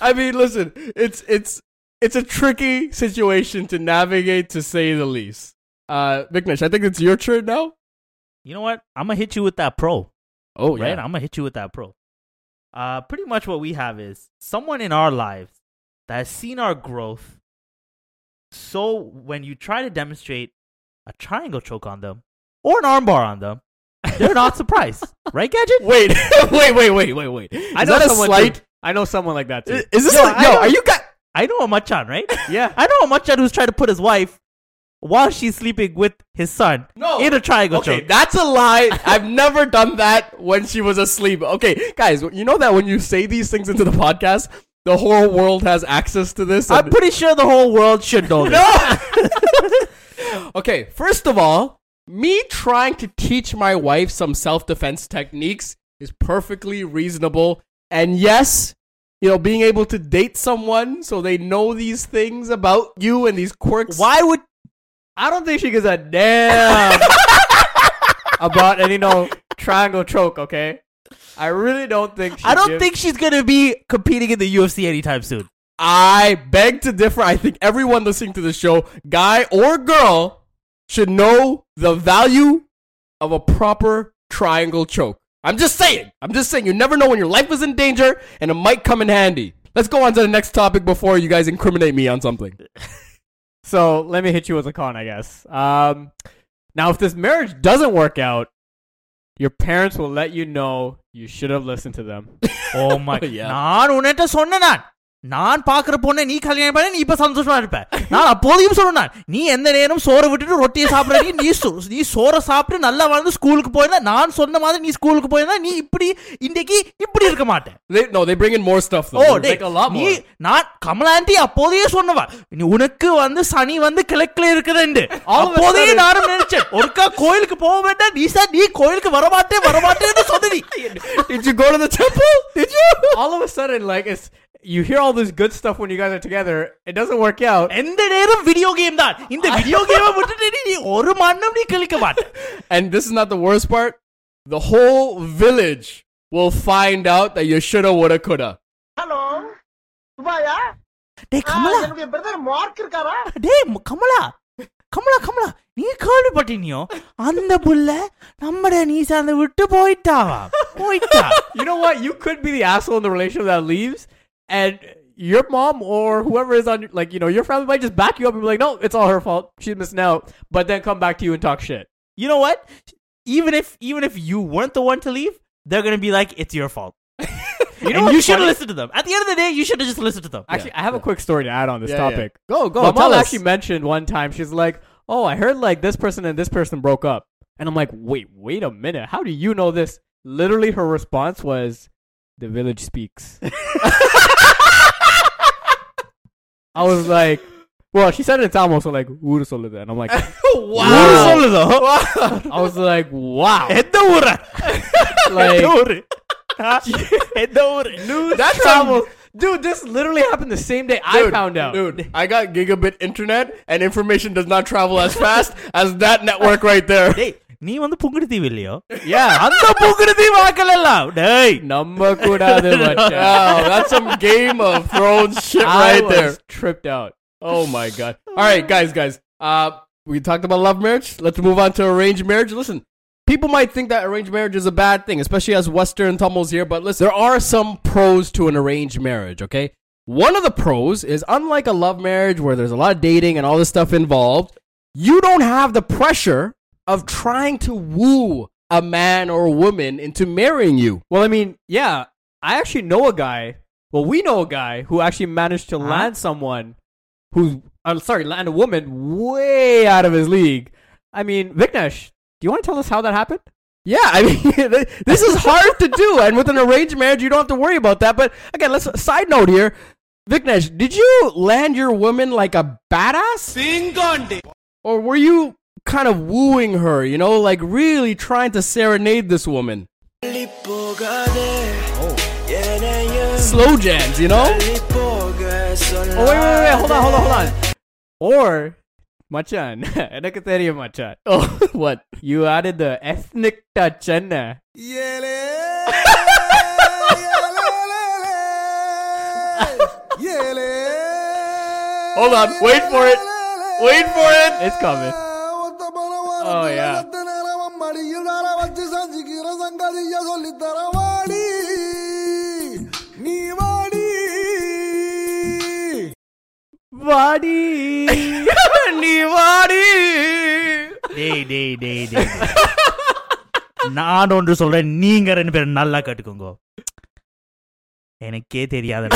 I 0.00 0.12
mean, 0.14 0.34
listen, 0.34 0.72
it's 0.94 1.24
it's 1.26 1.60
it's 2.00 2.14
a 2.14 2.22
tricky 2.22 2.92
situation 2.92 3.66
to 3.68 3.78
navigate, 3.78 4.50
to 4.50 4.62
say 4.62 4.94
the 4.94 5.06
least. 5.06 5.54
Uh, 5.88 6.24
Viknesh, 6.32 6.62
I 6.62 6.68
think 6.68 6.84
it's 6.84 7.00
your 7.00 7.16
turn 7.16 7.46
now. 7.46 7.72
You 8.44 8.54
know 8.54 8.60
what? 8.60 8.82
I'm 8.94 9.08
gonna 9.08 9.16
hit 9.16 9.34
you 9.34 9.42
with 9.42 9.56
that 9.56 9.76
pro. 9.76 10.10
Oh 10.60 10.76
right? 10.76 10.98
I'm 10.98 11.06
gonna 11.12 11.20
hit 11.20 11.36
you 11.36 11.42
with 11.42 11.54
that 11.54 11.72
pro. 11.72 11.94
Uh, 12.72 13.00
pretty 13.00 13.24
much 13.24 13.46
what 13.46 13.58
we 13.60 13.72
have 13.72 13.98
is 13.98 14.28
someone 14.40 14.80
in 14.80 14.92
our 14.92 15.10
lives 15.10 15.52
that 16.08 16.16
has 16.18 16.28
seen 16.28 16.58
our 16.58 16.74
growth. 16.74 17.38
So 18.52 18.94
when 18.96 19.44
you 19.44 19.54
try 19.54 19.82
to 19.82 19.90
demonstrate 19.90 20.50
a 21.06 21.12
triangle 21.14 21.60
choke 21.60 21.86
on 21.86 22.00
them 22.00 22.22
or 22.64 22.78
an 22.78 22.84
armbar 22.84 23.24
on 23.26 23.40
them, 23.40 23.60
they're 24.18 24.34
not 24.34 24.56
surprised, 24.56 25.04
right, 25.32 25.50
Gadget? 25.50 25.82
Wait, 25.82 26.10
wait, 26.50 26.74
wait, 26.74 26.90
wait, 26.90 27.12
wait, 27.12 27.28
wait. 27.28 27.48
I 27.52 27.82
Is 27.82 27.88
know 27.88 27.98
that 27.98 28.06
a 28.06 28.08
someone. 28.08 28.26
slight? 28.26 28.54
Too. 28.56 28.60
I 28.82 28.92
know 28.92 29.04
someone 29.04 29.34
like 29.34 29.48
that 29.48 29.66
too. 29.66 29.74
Is 29.74 29.86
is 29.92 30.04
this 30.04 30.14
Yo, 30.14 30.22
like, 30.22 30.36
yo? 30.38 30.42
don't- 30.52 30.58
Are 30.62 30.68
you 30.68 30.82
got? 30.82 31.00
I 31.34 31.46
know 31.46 31.58
a 31.58 31.68
Machan, 31.68 32.08
right? 32.08 32.24
yeah. 32.50 32.72
I 32.76 32.86
know 32.86 33.00
a 33.04 33.08
Machan 33.08 33.38
who's 33.38 33.52
trying 33.52 33.68
to 33.68 33.72
put 33.72 33.88
his 33.88 34.00
wife 34.00 34.40
while 35.00 35.30
she's 35.30 35.56
sleeping 35.56 35.94
with 35.94 36.12
his 36.34 36.50
son 36.50 36.86
No. 36.96 37.18
in 37.20 37.32
a 37.34 37.40
triangle 37.40 37.78
Okay, 37.80 38.00
choke. 38.00 38.08
that's 38.08 38.34
a 38.34 38.44
lie. 38.44 38.90
I've 39.04 39.24
never 39.24 39.64
done 39.66 39.96
that 39.96 40.38
when 40.40 40.66
she 40.66 40.80
was 40.80 40.98
asleep. 40.98 41.42
Okay, 41.42 41.92
guys, 41.96 42.22
you 42.22 42.44
know 42.44 42.58
that 42.58 42.72
when 42.74 42.86
you 42.86 42.98
say 42.98 43.26
these 43.26 43.50
things 43.50 43.68
into 43.68 43.84
the 43.84 43.90
podcast, 43.90 44.48
the 44.84 44.96
whole 44.96 45.28
world 45.28 45.62
has 45.62 45.84
access 45.84 46.32
to 46.34 46.44
this. 46.44 46.70
I'm 46.70 46.90
pretty 46.90 47.10
sure 47.10 47.34
the 47.34 47.44
whole 47.44 47.72
world 47.72 48.02
should 48.04 48.28
know 48.28 48.48
this. 48.48 49.88
okay, 50.54 50.88
first 50.94 51.26
of 51.26 51.38
all, 51.38 51.80
me 52.06 52.42
trying 52.50 52.94
to 52.96 53.06
teach 53.16 53.54
my 53.54 53.74
wife 53.74 54.10
some 54.10 54.34
self 54.34 54.66
defense 54.66 55.06
techniques 55.06 55.76
is 55.98 56.12
perfectly 56.18 56.82
reasonable. 56.84 57.62
And 57.90 58.18
yes, 58.18 58.74
you 59.20 59.28
know, 59.28 59.38
being 59.38 59.62
able 59.62 59.84
to 59.86 59.98
date 59.98 60.36
someone 60.36 61.02
so 61.02 61.20
they 61.20 61.36
know 61.38 61.74
these 61.74 62.06
things 62.06 62.48
about 62.48 62.88
you 62.98 63.26
and 63.26 63.36
these 63.36 63.52
quirks. 63.52 63.98
Why 63.98 64.22
would 64.22 64.40
I 65.16 65.30
don't 65.30 65.44
think 65.44 65.60
she 65.60 65.70
gives 65.70 65.84
a 65.84 65.96
damn 65.98 67.00
about 68.40 68.80
any 68.80 68.98
no 68.98 69.28
triangle 69.56 70.04
choke. 70.04 70.38
Okay. 70.38 70.80
I 71.36 71.46
really 71.48 71.86
don't 71.86 72.14
think. 72.16 72.38
She 72.38 72.44
I 72.44 72.54
don't 72.54 72.68
gives- 72.68 72.82
think 72.82 72.96
she's 72.96 73.16
gonna 73.16 73.44
be 73.44 73.76
competing 73.88 74.30
in 74.30 74.38
the 74.38 74.54
UFC 74.56 74.86
anytime 74.86 75.22
soon. 75.22 75.48
I 75.78 76.34
beg 76.50 76.82
to 76.82 76.92
differ. 76.92 77.22
I 77.22 77.36
think 77.36 77.56
everyone 77.62 78.04
listening 78.04 78.34
to 78.34 78.40
the 78.42 78.52
show, 78.52 78.84
guy 79.08 79.44
or 79.50 79.78
girl, 79.78 80.42
should 80.88 81.08
know 81.08 81.64
the 81.76 81.94
value 81.94 82.64
of 83.20 83.32
a 83.32 83.40
proper 83.40 84.12
triangle 84.28 84.84
choke. 84.84 85.16
I'm 85.42 85.56
just 85.56 85.76
saying. 85.76 86.10
I'm 86.20 86.32
just 86.34 86.50
saying. 86.50 86.66
You 86.66 86.74
never 86.74 86.98
know 86.98 87.08
when 87.08 87.18
your 87.18 87.28
life 87.28 87.50
is 87.50 87.62
in 87.62 87.74
danger 87.76 88.20
and 88.42 88.50
it 88.50 88.54
might 88.54 88.84
come 88.84 89.00
in 89.00 89.08
handy. 89.08 89.54
Let's 89.74 89.88
go 89.88 90.04
on 90.04 90.12
to 90.14 90.20
the 90.20 90.28
next 90.28 90.52
topic 90.52 90.84
before 90.84 91.16
you 91.16 91.28
guys 91.28 91.48
incriminate 91.48 91.94
me 91.94 92.08
on 92.08 92.20
something. 92.20 92.52
So 93.63 94.01
let 94.01 94.23
me 94.23 94.31
hit 94.31 94.47
you 94.49 94.55
with 94.55 94.67
a 94.67 94.73
con, 94.73 94.95
I 94.95 95.05
guess. 95.05 95.45
Um, 95.49 96.11
now, 96.75 96.89
if 96.89 96.97
this 96.97 97.15
marriage 97.15 97.53
doesn't 97.61 97.93
work 97.93 98.17
out, 98.19 98.49
your 99.37 99.49
parents 99.49 99.97
will 99.97 100.09
let 100.09 100.31
you 100.31 100.45
know 100.45 100.97
you 101.13 101.27
should 101.27 101.49
have 101.49 101.65
listened 101.65 101.95
to 101.95 102.03
them. 102.03 102.23
Oh 102.73 102.99
my 102.99 103.19
Yeah. 103.37 103.47
நான் 103.47 103.93
உன்கிட்ட 103.95 104.23
சொன்னேன் 104.37 104.63
நான் 104.67 104.83
நான் 105.24 105.62
பாக்குற 105.68 105.94
பொண்ணை 106.04 106.22
நீ 106.28 106.36
கல்யாணம் 106.44 106.74
பண்ண 106.76 106.90
நீ 106.92 107.00
இப்ப 107.04 107.16
சந்தோஷமா 107.22 107.56
இருப்ப 107.60 107.78
நான் 108.12 108.28
அப்போதையும் 108.30 108.76
சொன்னேன் 108.78 109.10
நீ 109.32 109.40
எந்த 109.54 109.68
நேரம் 109.76 110.00
சோறை 110.04 110.28
விட்டுட்டு 110.30 110.60
ரொட்டியை 110.62 110.86
சாப்பிடுற 110.92 111.18
நீ 111.26 111.32
நீ 111.90 111.98
சோறை 112.12 112.40
சாப்பிட்டு 112.46 112.78
நல்லா 112.86 113.06
வாழ்ந்து 113.10 113.32
ஸ்கூலுக்கு 113.36 113.70
போயிருந்தா 113.74 114.00
நான் 114.08 114.32
சொன்ன 114.38 114.60
மாதிரி 114.64 114.80
நீ 114.86 114.92
ஸ்கூலுக்கு 114.98 115.30
போயிருந்தா 115.34 115.58
நீ 115.66 115.72
இப்படி 115.82 116.08
இன்னைக்கு 116.48 116.78
இப்படி 117.04 117.28
இருக்க 117.30 117.46
மாட்டேன் 117.52 117.76
no, 118.16 118.22
they 118.24 118.36
bring 118.42 118.56
in 118.58 118.64
more 118.70 118.80
stuff 118.88 119.06
though. 119.12 119.22
O 119.22 119.28
They 119.28 119.42
டேய், 119.44 119.54
make 119.54 119.66
a 119.70 119.74
lot 119.76 119.92
நீ 119.98 120.04
more. 120.06 120.16
நான் 120.46 120.66
கமலா 120.86 121.12
ஆண்டி 121.18 121.36
அப்போதையே 121.46 121.86
சொன்னவா 121.96 122.24
நீ 122.58 122.64
உனக்கு 122.74 123.10
வந்து 123.22 123.44
சனி 123.52 123.76
வந்து 123.86 124.04
கிழக்குல 124.12 124.50
a 124.52 125.04
அப்போதையே 125.38 125.94
நானும் 126.02 126.32
நினைச்சேன் 126.34 126.66
ஒருக்கா 126.78 127.06
கோயிலுக்கு 127.22 127.58
போக 127.66 127.78
வேண்டாம் 127.88 128.14
நீ 128.18 128.26
சார் 128.36 128.52
நீ 128.56 128.64
கோயிலுக்கு 128.80 129.12
சொன்ன 129.16 130.62
Did 131.30 131.44
you 131.46 131.54
go 131.54 131.66
to 131.74 131.78
the 131.78 131.92
temple? 131.92 132.36
Did 132.54 132.72
you? 132.72 132.88
All 133.16 133.32
of 133.34 133.42
a 133.42 133.52
sudden, 133.56 133.82
like 133.86 134.06
it's 134.06 134.26
you 134.65 134.81
hear 134.83 134.99
all 134.99 135.13
this 135.13 135.31
good 135.33 135.53
stuff 135.53 135.75
when 135.77 135.89
you 135.89 135.97
guys 135.97 136.13
are 136.13 136.21
together. 136.21 136.55
It 136.85 136.95
doesn't 136.95 137.19
work 137.19 137.41
out. 137.49 137.67
எந்த 137.81 138.01
நேரம் 138.13 138.43
வீடியோ 138.47 138.69
கேம் 138.79 138.99
தான் 139.01 139.15
இந்த 139.35 139.47
video 139.57 139.79
கேமை 139.91 140.09
விட்டுட்டு 140.15 140.47
நீ- 140.47 140.65
நீ 140.69 140.75
ஒரு 140.95 141.13
மண்ணும் 141.21 141.55
நீ 141.57 141.63
கிழிக்க 141.73 141.97
மாட்ட 141.97 142.23
And 142.69 142.85
this 142.91 143.05
is 143.05 143.13
not 143.13 143.29
the 143.29 143.41
worst 143.45 143.67
part. 143.69 143.93
The 144.47 144.61
whole 144.69 145.05
village 145.41 145.89
will 146.31 146.53
find 146.65 147.03
out 147.09 147.29
that 147.35 147.45
you 147.45 147.59
shoulda, 147.69 147.91
woulda, 147.99 148.17
coulda. 148.19 148.49
Hello 148.97 149.21
சுபாயா 150.19 150.57
டேய் 151.31 151.45
கமலா 151.49 151.77
என்னுடைய 151.83 152.07
பிரதர் 152.13 152.41
மார்க் 152.47 152.81
இருக்காரா 152.83 153.15
டேய் 153.45 153.63
ம- 153.73 153.83
கமலா 153.89 154.21
கமலா 154.93 155.17
கமலா 155.25 155.47
நீ 155.77 155.85
கேள்விப்பட்டினியோ 156.03 156.81
அந்த 157.27 157.53
புள்ள 157.65 157.87
நம்மட 158.41 158.75
நீ 158.91 158.97
சார்ந்த 159.09 159.33
விட்டு 159.41 159.63
போயிட்டாவா 159.75 160.41
போயிட்டா 160.81 161.23
You 161.57 161.65
know 161.69 161.79
what? 161.83 161.95
You 162.05 162.13
could 162.23 162.39
be 162.45 162.51
the 162.57 162.63
asshole 162.65 162.99
in 162.99 163.05
the 163.05 163.13
relationship 163.13 163.47
that 163.51 163.63
leaves, 163.65 164.01
and 164.50 164.78
your 165.16 165.44
mom 165.48 165.80
or 165.82 166.22
whoever 166.22 166.52
is 166.54 166.66
on, 166.68 166.82
your- 166.82 166.90
like 166.92 167.12
you 167.14 167.18
know, 167.18 167.28
your 167.28 167.44
family 167.44 167.66
might 167.66 167.80
just 167.80 167.96
back 167.96 168.18
you 168.18 168.28
up 168.28 168.34
and 168.34 168.42
be 168.42 168.46
like, 168.46 168.60
"No, 168.60 168.76
it's 168.76 168.94
all 168.94 169.08
her 169.08 169.20
fault. 169.20 169.52
She's 169.60 169.76
missing 169.76 169.98
out." 169.98 170.30
But 170.50 170.66
then 170.66 170.82
come 170.82 170.98
back 171.00 171.16
to 171.18 171.24
you 171.24 171.32
and 171.32 171.40
talk 171.40 171.60
shit. 171.60 171.86
you 172.16 172.28
know 172.28 172.38
what 172.38 172.68
even 173.24 173.54
if 173.54 173.76
even 173.80 174.02
if 174.04 174.18
you 174.18 174.40
weren't 174.40 174.74
the 174.74 174.82
one 174.82 174.98
to 175.00 175.10
leave 175.10 175.32
they're 175.66 175.82
gonna 175.82 175.98
be 175.98 176.10
like 176.10 176.32
it's 176.38 176.54
your 176.54 176.68
fault 176.68 176.94
You 177.82 177.92
know 177.94 178.06
and 178.06 178.14
you 178.14 178.20
should 178.20 178.38
have 178.38 178.46
listened 178.48 178.68
to 178.68 178.74
them 178.74 178.90
at 178.92 179.04
the 179.06 179.12
end 179.14 179.22
of 179.22 179.28
the 179.28 179.36
day 179.36 179.50
you 179.50 179.64
should 179.64 179.78
have 179.80 179.86
just 179.88 179.98
listened 179.98 180.24
to 180.24 180.28
them 180.30 180.44
Actually, 180.48 180.72
I 180.72 180.82
have 180.82 180.94
a 180.94 181.00
quick 181.00 181.20
story 181.20 181.44
to 181.44 181.50
add 181.50 181.68
on 181.68 181.80
this 181.80 181.90
Yeah, 181.90 181.96
yeah. 182.08 182.10
topic. 182.10 182.36
Go, 182.48 182.68
go. 182.68 182.82
My 182.82 182.90
tell 182.92 183.08
mom 183.10 183.12
us. 183.12 183.20
actually 183.20 183.44
mentioned 183.44 183.84
one 183.84 184.04
time 184.06 184.32
she's 184.32 184.52
like, 184.52 184.82
"Oh, 185.08 185.24
I 185.24 185.36
heard 185.36 185.56
like 185.58 185.80
this 185.80 185.96
person 185.96 186.24
and 186.24 186.38
this 186.38 186.48
person 186.48 186.80
broke 186.80 187.04
up," 187.04 187.24
and 187.58 187.68
I'm 187.68 187.74
like, 187.74 187.90
"Wait, 187.92 188.26
wait 188.34 188.62
a 188.62 188.70
minute. 188.70 189.08
How 189.08 189.22
do 189.22 189.30
you 189.30 189.54
know 189.54 189.70
this?" 189.70 189.98
Literally, 190.24 190.72
her 190.72 190.86
response 190.86 191.42
was, 191.44 191.88
"The 192.39 192.49
village 192.59 192.81
speaks." 192.91 193.25
I 196.77 196.83
was 196.83 197.07
like, 197.07 197.41
well, 197.95 198.11
she 198.11 198.23
said 198.23 198.41
it 198.41 198.43
in 198.43 198.49
Tamil, 198.49 198.81
so 198.81 198.89
like, 198.89 199.07
ஊரு 199.23 199.45
சொல்லுது. 199.49 199.77
And 199.81 199.89
I'm 199.91 199.97
like, 199.97 200.11
wow. 200.77 201.13
சொல்லுதோ 201.27 201.61
I 202.57 202.61
was 202.65 202.75
like, 202.91 203.07
wow. 203.41 203.67
எந்த 203.81 203.97
ஊரு 204.15 204.33
Like, 205.37 205.53
எந்த 205.59 205.69
ஊரு 205.77 205.97
எந்த 207.43 207.61
ஊரு 207.75 207.91
That's 208.41 208.59
travel. 208.65 208.99
Dude, 209.43 209.63
this 209.67 209.79
literally 209.95 210.23
happened 210.31 210.51
the 210.57 210.63
same 210.71 210.85
day 210.91 210.99
I 211.13 211.17
Dude, 211.17 211.33
found 211.37 211.55
out. 211.63 211.73
Dude, 211.77 211.97
I 212.21 212.27
got 212.33 212.43
gigabit 212.57 212.95
internet 213.07 213.47
and 213.71 213.79
information 213.89 214.31
does 214.37 214.49
not 214.53 214.65
travel 214.71 214.99
as 215.07 215.15
fast 215.25 215.51
as 215.81 215.89
that 216.03 216.19
network 216.29 216.61
right 216.71 216.87
there. 216.93 217.09
டேய் 217.21 217.33
நீ 217.67 217.73
வந்து 217.83 217.97
புங்குடு 218.03 218.25
தீவு 218.31 218.47
இல்லையோ 218.51 218.73
Yeah. 219.13 219.29
அந்த 219.45 219.65
புங்குடு 219.81 220.13
தீவு 220.21 220.37
ஆக்கலாம் 220.47 221.11
டேய் 221.19 221.55
நம்ப 221.73 222.09
கூடாது 222.25 222.71
மச்சான். 222.83 223.13
Wow, 223.27 223.69
that's 223.71 223.91
some 223.95 224.09
Game 224.29 224.59
of 224.71 224.77
Thrones 224.95 225.37
shit 225.49 225.67
I 225.75 225.77
right 225.85 226.05
was 226.09 226.15
there. 226.15 226.33
tripped 226.55 226.87
out. 226.97 227.11
Oh 227.41 227.63
my 227.77 227.87
god. 228.01 228.13
All 228.37 228.45
right, 228.51 228.67
guys, 228.73 228.91
guys. 228.99 229.15
Uh, 229.49 229.69
we 230.11 230.19
talked 230.27 230.45
about 230.47 230.59
love 230.67 230.79
marriage. 230.87 231.09
Let's 231.25 231.39
move 231.47 231.59
on 231.63 231.71
to 231.79 231.83
arranged 231.93 232.25
marriage. 232.31 232.51
Listen, 232.61 232.77
people 233.31 233.49
might 233.57 233.71
think 233.75 233.87
that 233.93 234.03
arranged 234.09 234.31
marriage 234.37 234.55
is 234.61 234.65
a 234.65 234.75
bad 234.85 234.99
thing, 235.07 235.19
especially 235.25 235.55
as 235.61 235.67
Western 235.79 236.17
Tamils 236.23 236.51
here. 236.57 236.65
But 236.73 236.83
listen, 236.87 237.03
there 237.05 237.17
are 237.27 237.39
some 237.53 237.69
pros 237.91 238.31
to 238.37 238.47
an 238.51 238.55
arranged 238.63 238.99
marriage. 239.09 239.41
Okay, 239.47 239.65
one 240.05 240.35
of 240.35 240.43
the 240.43 240.55
pros 240.63 241.03
is 241.15 241.23
unlike 241.37 241.67
a 241.67 241.77
love 241.85 241.99
marriage 242.09 242.39
where 242.47 242.55
there's 242.59 242.75
a 242.77 242.81
lot 242.83 242.93
of 242.95 243.01
dating 243.01 243.37
and 243.37 243.45
all 243.49 243.57
this 243.63 243.69
stuff 243.75 243.93
involved, 244.03 244.51
you 245.07 245.17
don't 245.27 245.41
have 245.55 245.71
the 245.79 245.85
pressure 245.97 246.43
of 246.90 247.06
trying 247.06 247.56
to 247.56 247.72
woo 247.72 248.48
a 248.68 248.82
man 248.82 249.30
or 249.30 249.46
a 249.46 249.50
woman 249.50 250.00
into 250.00 250.26
marrying 250.26 250.76
you. 250.76 251.02
Well, 251.08 251.22
I 251.22 251.28
mean, 251.28 251.56
yeah, 251.68 252.06
I 252.42 252.58
actually 252.58 252.82
know 252.82 253.08
a 253.08 253.12
guy. 253.12 253.58
Well, 253.92 254.04
we 254.04 254.22
know 254.22 254.40
a 254.42 254.46
guy 254.46 254.82
who 254.82 255.00
actually 255.00 255.26
managed 255.26 255.68
to 255.68 255.78
Huh? 255.78 255.84
land 255.84 256.16
someone 256.16 256.74
who, 257.32 257.62
I'm 257.84 258.00
sorry, 258.00 258.24
land 258.24 258.48
a 258.48 258.52
woman 258.52 259.16
way 259.18 259.86
out 259.86 260.04
of 260.04 260.12
his 260.12 260.28
league. 260.28 260.72
I 261.12 261.22
mean, 261.22 261.54
Viknesh, 261.54 262.10
do 262.40 262.46
you 262.46 262.50
want 262.50 262.64
to 262.64 262.66
tell 262.66 262.78
us 262.78 262.88
how 262.88 263.00
that 263.02 263.14
happened? 263.14 263.40
Yeah, 263.84 263.98
I 264.02 264.22
mean, 264.22 264.42
this 265.06 265.22
is 265.22 265.36
hard 265.36 265.78
to 265.78 265.88
do, 265.88 266.18
and 266.20 266.36
with 266.36 266.48
an 266.48 266.58
arranged 266.58 266.98
marriage, 266.98 267.22
you 267.22 267.28
don't 267.28 267.38
have 267.38 267.46
to 267.48 267.54
worry 267.54 267.76
about 267.76 268.00
that. 268.00 268.16
But 268.16 268.32
again, 268.52 268.72
let's 268.72 269.00
side 269.00 269.28
note 269.28 269.48
here. 269.48 269.74
Viknesh, 270.28 270.76
did 270.76 270.94
you 270.94 271.32
land 271.36 271.76
your 271.76 271.92
woman 271.92 272.32
like 272.32 272.56
a 272.56 272.80
badass? 272.92 273.54
Or 274.82 275.00
were 275.00 275.16
you 275.16 275.56
kind 275.84 276.08
of 276.08 276.20
wooing 276.20 276.74
her, 276.78 277.04
you 277.04 277.18
know, 277.18 277.40
like 277.40 277.60
really 277.62 278.14
trying 278.14 278.52
to 278.52 278.62
serenade 278.62 279.28
this 279.28 279.46
woman. 279.46 279.86
Slow 283.38 283.76
jams, 283.76 284.20
you 284.20 284.28
know? 284.28 284.44
Oh, 284.46 286.24
wait, 286.26 286.26
wait, 286.26 286.60
wait, 286.60 286.74
hold 286.78 286.90
on, 286.90 287.02
hold 287.02 287.14
on, 287.14 287.20
hold 287.20 287.32
on. 287.32 287.74
Or, 288.20 288.76
Machan, 289.30 289.82
Enakatariya 289.84 290.76
Machan. 290.76 291.16
Oh, 291.26 291.46
what? 291.72 292.04
You 292.20 292.46
added 292.46 292.78
the 292.78 292.98
ethnic 293.02 293.64
touch, 293.74 294.08
Anna. 294.08 294.60
hold 302.16 302.34
on, 302.34 302.48
wait 302.60 302.82
for 302.90 303.06
it. 303.06 303.18
Wait 303.80 304.04
for 304.04 304.28
it. 304.28 304.66
It's 304.66 304.76
coming 304.78 305.29
Oh, 306.49 306.67
yeah. 306.69 306.93
Vadi. 316.93 317.59
நீ 319.01 319.13
வாடி. 319.33 319.83
டேய் 321.15 321.43
டேய் 321.49 321.75
டேய் 321.81 322.05
டேய் 322.11 322.29
நான் 323.97 324.33
ஒன்று 324.37 324.53
சொல்றேன் 324.61 324.89
நீங்க 325.03 325.33
ரெண்டு 325.39 325.53
பேரும் 325.55 325.79
நல்லா 325.79 325.99
கட்டுக்கோங்க 326.07 326.51
எனக்கே 328.21 328.63
தெரியாத 328.75 329.09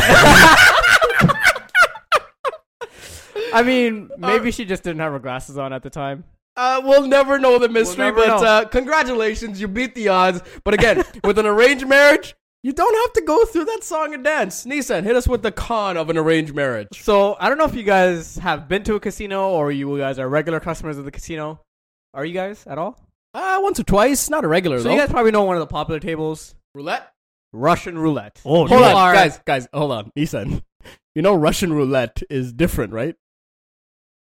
I 3.60 3.64
mean, 3.64 3.94
maybe 4.28 4.50
she 4.56 4.64
just 4.72 4.84
didn't 4.84 5.02
have 5.04 5.14
her 5.18 5.20
glasses 5.20 5.56
on 5.64 5.74
at 5.78 5.84
the 5.86 5.90
time. 5.90 6.20
Uh, 6.57 6.81
we'll 6.85 7.07
never 7.07 7.39
know 7.39 7.59
the 7.59 7.69
mystery, 7.69 8.05
never 8.05 8.25
but. 8.27 8.45
Uh, 8.45 8.65
congratulations, 8.67 9.61
you 9.61 9.67
beat 9.69 9.95
the 9.95 10.09
odds. 10.09 10.41
But 10.65 10.75
again, 10.75 11.03
with 11.25 11.39
an 11.39 11.47
arranged 11.47 11.87
marriage, 11.89 12.35
you 12.63 12.73
don't 12.73 12.95
have 12.95 13.13
to 13.15 13.23
go 13.23 13.45
through 13.45 13.65
that 13.67 13.83
song 13.83 14.15
and 14.15 14.23
dance. 14.23 14.65
Nissan, 14.65 15.03
hit 15.03 15.17
us 15.17 15.27
with 15.27 15.43
the 15.43 15.51
con 15.53 15.97
of 15.97 16.11
an 16.11 16.17
arranged 16.17 16.55
marriage. 16.55 16.89
So 17.03 17.37
I 17.41 17.49
don't 17.49 17.59
know 17.59 17.65
if 17.65 17.75
you 17.75 17.83
guys 17.83 18.37
have 18.39 18.69
been 18.69 18.85
to 18.85 18.95
a 18.95 19.01
casino 19.01 19.51
or 19.51 19.73
you 19.73 19.99
guys 19.99 20.19
are 20.19 20.29
regular 20.29 20.61
customers 20.61 20.97
of 20.97 21.05
the 21.05 21.11
casino. 21.11 21.61
Are 22.15 22.25
you 22.25 22.35
guys 22.35 22.65
at 22.67 22.79
all? 22.79 22.99
Uh, 23.35 23.59
once 23.61 23.81
or 23.81 23.83
twice, 23.83 24.31
not 24.31 24.45
a 24.45 24.49
regular 24.49 24.79
So 24.79 24.85
though. 24.85 24.93
you 24.93 24.99
guys 25.01 25.11
probably 25.11 25.33
know 25.33 25.43
one 25.43 25.57
of 25.57 25.61
the 25.61 25.67
popular 25.67 25.99
tables, 25.99 26.55
roulette. 26.75 27.11
Russian 27.53 27.99
roulette. 27.99 28.41
Oh, 28.45 28.67
Hold 28.67 28.83
on, 28.83 28.95
are- 28.97 29.13
guys, 29.13 29.41
guys, 29.45 29.67
hold 29.75 29.91
on, 29.93 30.13
Nissan. 30.17 30.63
You 31.17 31.23
know 31.23 31.35
Russian 31.37 31.73
roulette 31.73 32.25
is 32.29 32.53
different, 32.53 32.93
right? 32.93 33.15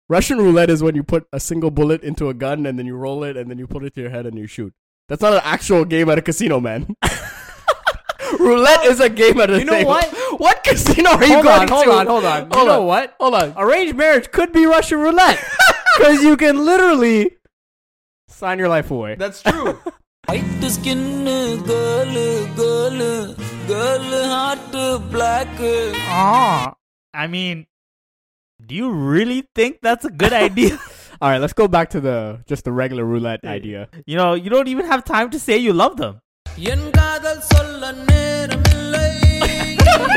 Russian 0.09 0.39
roulette 0.39 0.71
is 0.71 0.83
when 0.83 0.95
you 0.95 1.03
put 1.03 1.27
a 1.33 1.41
single 1.41 1.71
bullet 1.71 2.03
into 2.03 2.29
a 2.29 2.35
gun 2.35 2.65
and 2.67 2.79
then 2.79 2.87
you 2.87 2.97
roll 2.97 3.23
it 3.25 3.37
and 3.37 3.51
then 3.51 3.59
you 3.59 3.67
put 3.67 3.85
it 3.85 3.95
to 3.95 4.01
your 4.01 4.11
head 4.11 4.25
and 4.27 4.39
you 4.39 4.47
shoot. 4.47 4.73
That's 5.09 5.21
not 5.23 5.35
an 5.35 5.41
actual 5.45 5.85
game 5.85 6.09
at 6.09 6.19
a 6.19 6.23
casino, 6.23 6.61
man. 6.61 6.95
roulette 8.39 8.85
is 8.85 9.01
a 9.01 9.09
game 9.09 9.41
at 9.41 9.51
a 9.51 9.59
You 9.59 9.65
know 9.65 9.73
table. 9.73 9.91
what? 9.91 10.15
What 10.39 10.63
casino 10.63 11.11
are 11.11 11.25
you 11.25 11.33
Hold 11.33 11.45
going 11.45 11.61
on, 11.63 11.69
hold 11.69 11.85
to? 11.85 11.91
on, 11.91 12.07
hold 12.07 12.25
on. 12.25 12.43
You 12.45 12.49
Hold 12.57 12.69
know 12.69 12.81
on. 12.83 12.87
what? 12.87 13.17
Hold 13.19 13.35
on. 13.35 13.55
Arranged 13.57 13.97
marriage 13.97 14.31
could 14.31 14.53
be 14.53 14.67
Russian 14.67 14.99
roulette 15.01 15.43
because 15.97 16.23
you 16.23 16.37
can 16.37 16.65
literally 16.65 17.33
sign 18.29 18.59
your 18.61 18.69
life 18.69 18.91
away. 18.93 19.17
That's 19.17 19.43
true. 19.43 19.81
White 20.29 20.45
skin, 20.71 21.25
girl, 21.25 22.47
girl, 22.55 23.35
girl, 23.67 24.99
black. 25.11 25.49
Ah, 26.07 26.75
I 27.13 27.27
mean, 27.27 27.67
do 28.66 28.76
you 28.76 28.90
really 28.92 29.40
think 29.56 29.80
that's 29.82 30.06
a 30.06 30.14
good 30.24 30.34
idea? 30.48 30.76
All 31.22 31.30
right, 31.32 31.42
let's 31.44 31.54
go 31.54 31.68
back 31.68 31.90
to 31.96 32.00
the 32.08 32.18
just 32.52 32.64
the 32.68 32.72
regular 32.72 33.06
roulette 33.06 33.42
idea. 33.46 33.88
you 34.06 34.18
know, 34.18 34.34
you 34.44 34.50
don't 34.50 34.68
even 34.76 34.86
have 34.94 35.04
time 35.06 35.30
to 35.36 35.40
say 35.48 35.58
you 35.68 35.74
love 35.86 35.96
them. 36.04 36.14
என் 36.72 36.88
காதல் 37.00 37.44
சொல்ல 37.54 37.92
நேரமில்லை 38.10 39.10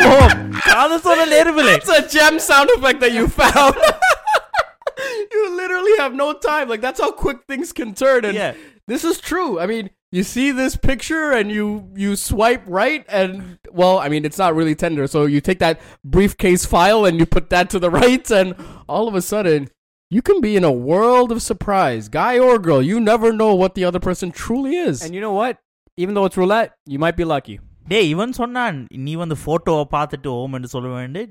Oh, 0.08 0.26
காதல் 0.70 1.04
சொல்ல 1.06 1.22
நேரமில்லை. 1.34 1.74
It's 1.78 1.92
a 2.00 2.02
gem 2.14 2.34
sound 2.48 2.68
effect 2.76 2.98
that 3.04 3.12
you 3.18 3.24
found. 3.42 3.76
you 5.34 5.42
literally 5.60 5.94
have 6.02 6.14
no 6.24 6.28
time. 6.50 6.66
Like 6.72 6.82
that's 6.86 7.00
how 7.04 7.10
quick 7.24 7.38
things 7.52 7.70
can 7.80 7.90
turn. 8.02 8.20
And 8.28 8.36
Yeah. 8.42 8.52
this 8.92 9.04
is 9.10 9.16
true. 9.30 9.50
I 9.62 9.66
mean, 9.72 9.86
you 10.11 10.23
see 10.23 10.51
this 10.51 10.75
picture 10.75 11.31
and 11.31 11.51
you 11.51 11.89
you 11.95 12.15
swipe 12.15 12.63
right 12.67 13.05
and 13.07 13.59
well 13.71 13.99
i 13.99 14.09
mean 14.09 14.25
it's 14.25 14.37
not 14.37 14.55
really 14.55 14.75
Tinder. 14.75 15.07
So 15.07 15.25
you 15.25 15.41
take 15.41 15.59
that 15.59 15.79
briefcase 16.03 16.65
file 16.65 17.05
and 17.05 17.19
you 17.19 17.25
put 17.25 17.49
that 17.49 17.69
to 17.69 17.79
the 17.79 17.89
right 18.01 18.29
and 18.29 18.55
all 18.87 19.07
of 19.07 19.15
a 19.15 19.21
sudden 19.21 19.69
you 20.09 20.21
can 20.21 20.41
be 20.41 20.55
in 20.57 20.65
a 20.65 20.71
world 20.71 21.31
of 21.31 21.41
surprise 21.41 22.09
guy 22.09 22.37
or 22.37 22.59
girl. 22.59 22.81
You 22.81 22.99
never 22.99 23.31
know 23.31 23.55
what 23.55 23.75
the 23.75 23.85
other 23.85 23.99
person 23.99 24.31
truly 24.31 24.75
is. 24.75 25.01
And 25.01 25.15
you 25.15 25.21
know 25.21 25.31
what? 25.31 25.59
Even 25.95 26.13
though 26.15 26.25
it's 26.25 26.37
roulette 26.37 26.73
you 26.85 26.99
might 26.99 27.15
be 27.15 27.23
lucky. 27.23 27.59
டே 27.87 28.07
இவன் 28.07 28.31
சொன்னான் 28.31 28.87
நீ 29.05 29.15
வந்து 29.15 29.35
ஃபோட்டோவை 29.43 29.85
பார்த்துட்டு 29.95 30.29
ஓமென்னு 30.41 30.65
சொல்ல 30.65 30.89
வேண்டிய 30.89 31.25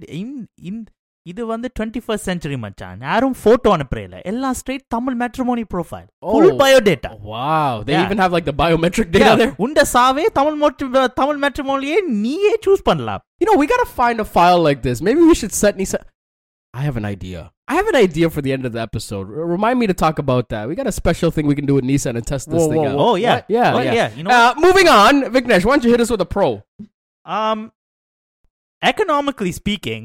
இது 1.31 1.43
வந்து 1.51 1.67
டுவெண்ட்டி 1.77 2.01
ஃபர்ஸ்ட் 2.05 2.27
சென்ச்சுரி 2.29 2.57
மச்சான் 2.63 2.99
யாரும் 3.07 3.35
போட்டோ 3.43 3.69
அனுப்புறேல 3.75 4.17
எல்லாம் 4.31 4.55
straight 4.59 4.83
Tamil 4.95 5.15
matrimony 5.21 5.63
profile 5.73 6.05
full 6.31 6.49
Oh. 6.51 6.57
Biodata 6.61 7.11
wow, 7.31 7.71
they 7.87 7.95
Yeah. 7.95 8.05
even 8.07 8.19
have 8.23 8.33
like 8.37 8.47
the 8.51 8.55
biometric 8.63 9.07
data 9.15 9.31
there. 9.41 9.53
உண்ட 9.65 9.85
சாவே 9.93 10.25
தமிழ் 10.39 10.59
மோட்டு 10.63 11.07
தமிழ் 11.21 11.39
மேட்ரிமோனியே 11.45 11.97
நீயே 12.25 12.53
சூஸ் 12.67 12.85
பண்ணலாம் 12.89 13.23
You 13.41 13.47
know, 13.49 13.57
we 13.61 13.67
gotta 13.73 13.89
find 14.01 14.19
a 14.25 14.29
file 14.35 14.61
like 14.67 14.81
this. 14.87 14.99
Maybe 15.07 15.23
we 15.31 15.35
should 15.41 15.55
set 15.61 15.73
Nisa. 15.81 16.01
I 16.73 16.83
have 16.87 16.97
an 17.01 17.07
idea. 17.15 17.41
I 17.71 17.75
have 17.79 17.89
an 17.91 17.97
idea 18.05 18.27
for 18.35 18.41
the 18.45 18.51
end 18.55 18.65
of 18.69 18.73
the 18.75 18.81
episode. 18.87 19.27
R- 19.35 19.47
remind 19.53 19.77
me 19.81 19.87
to 19.91 19.95
talk 20.03 20.17
about 20.23 20.45
that. 20.53 20.63
We 20.69 20.75
got 20.81 20.89
a 20.93 20.97
special 21.01 21.29
thing 21.35 21.45
we 21.51 21.57
can 21.59 21.67
do 21.69 21.75
with 21.77 21.85
Nisa 21.91 22.07
and 22.11 22.25
test 22.31 22.45
this 22.53 22.61
Whoa, 22.61 22.71
thing 22.71 22.81
whoa, 22.81 22.89
out. 22.91 22.97
whoa. 22.99 23.07
Oh 23.09 23.15
yeah, 23.25 23.37
What? 23.37 23.53
Yeah, 23.57 23.69
oh, 23.77 23.81
yeah. 23.87 23.95
yeah. 23.99 24.09
You 24.17 24.23
know, 24.25 24.33
Uh, 24.39 24.51
moving 24.65 24.89
on, 24.97 25.13
Vignesh, 25.35 25.65
why 25.67 25.73
don't 25.75 25.87
you 25.87 25.93
hit 25.95 26.03
us 26.05 26.11
with 26.15 26.23
a 26.27 26.31
pro? 26.35 26.47
um, 27.25 27.59
economically 28.83 29.53
speaking, 29.53 30.03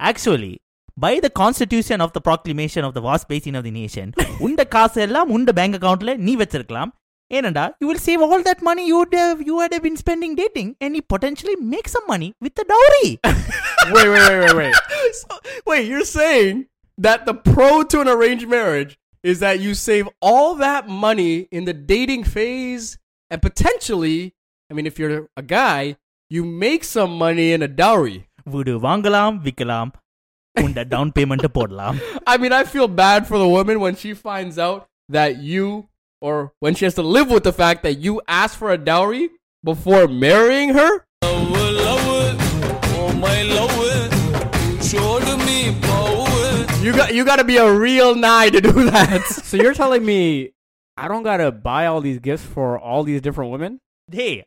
actually, 0.00 0.54
by 0.96 1.20
the 1.20 1.30
constitution 1.42 2.00
of 2.00 2.12
the 2.12 2.20
proclamation 2.20 2.84
of 2.84 2.94
the 2.94 3.00
vast 3.00 3.28
basin 3.28 3.54
of 3.54 3.64
the 3.64 3.74
nation, 3.82 4.08
உண்ட 4.46 4.64
காசு 4.74 5.00
எல்லாம் 5.06 5.30
உண்ட 5.36 5.52
bank 5.58 5.76
அக்கவுண்ட்ல 5.78 6.14
நீ 6.26 6.34
வச்சிருக்கலாம் 6.42 6.92
ஏனண்டா 7.36 7.64
you 7.80 7.86
will 7.90 8.02
save 8.08 8.22
all 8.26 8.42
that 8.48 8.60
money 8.68 8.84
you 8.90 8.96
would 9.00 9.14
have 9.22 9.38
you 9.48 9.54
would 9.58 9.72
have 9.76 9.84
been 9.88 10.00
spending 10.04 10.32
dating 10.42 10.68
and 10.82 10.96
you 10.96 11.02
potentially 11.14 11.56
make 11.74 11.88
some 11.94 12.06
money 12.14 12.30
with 12.44 12.54
the 12.60 12.66
dowry. 12.72 13.10
Wait, 13.94 14.08
wait, 14.12 14.24
wait, 14.28 14.40
wait, 14.42 14.56
wait. 14.60 14.74
So, 15.20 15.38
wait, 15.68 15.84
you're 15.90 16.08
saying 16.18 16.56
that 17.06 17.20
the 17.28 17.34
pro 17.34 17.70
to 17.92 18.00
an 18.02 18.08
arranged 18.16 18.48
marriage 18.56 18.92
is 19.30 19.38
that 19.44 19.56
you 19.64 19.72
save 19.74 20.08
all 20.20 20.50
that 20.66 20.88
money 21.06 21.48
in 21.50 21.64
the 21.64 21.76
dating 21.94 22.24
phase 22.34 22.86
and 23.30 23.40
potentially, 23.40 24.34
I 24.70 24.74
mean, 24.74 24.86
if 24.86 24.98
you're 24.98 25.28
a 25.36 25.42
guy, 25.42 25.96
you 26.28 26.44
make 26.44 26.84
some 26.84 27.16
money 27.16 27.52
in 27.52 27.62
a 27.62 27.68
dowry. 27.82 28.18
வீடு 28.52 28.72
வாங்கலாம் 28.86 29.36
விற்கலாம் 29.44 29.90
உண்ட 30.54 30.84
down 30.94 31.12
payment 31.16 31.48
போடலாம் 31.58 31.98
I 32.32 32.36
mean, 32.42 32.52
I 32.60 32.64
feel 32.74 32.88
bad 33.04 33.20
for 33.30 33.38
the 33.44 33.50
woman 33.56 33.76
when 33.84 33.94
she 34.02 34.10
finds 34.26 34.56
out 34.66 34.80
that 35.08 35.32
you, 35.52 35.66
or 36.22 36.34
when 36.64 36.74
she 36.78 36.84
has 36.88 36.96
to 37.00 37.06
live 37.16 37.28
with 37.36 37.44
the 37.50 37.56
fact 37.62 37.80
that 37.86 37.96
you 38.06 38.12
asked 38.40 38.58
for 38.62 38.70
a 38.76 38.80
dowry 38.90 39.24
before 39.64 40.02
marrying 40.26 40.70
her. 40.78 40.90
You 46.84 46.92
got 46.92 47.14
you 47.14 47.24
got 47.24 47.36
to 47.36 47.44
be 47.44 47.56
a 47.58 47.70
real 47.86 48.12
nigh 48.16 48.50
to 48.50 48.60
do 48.60 48.72
that. 48.90 49.22
So 49.48 49.56
you're 49.56 49.74
telling 49.74 50.04
me 50.04 50.20
I 50.98 51.08
don't 51.08 51.22
gotta 51.22 51.50
buy 51.52 51.86
all 51.86 52.00
these 52.00 52.18
gifts 52.18 52.44
for 52.44 52.78
all 52.78 53.02
these 53.04 53.20
different 53.26 53.50
women? 53.50 53.72
டேய் 54.08 54.38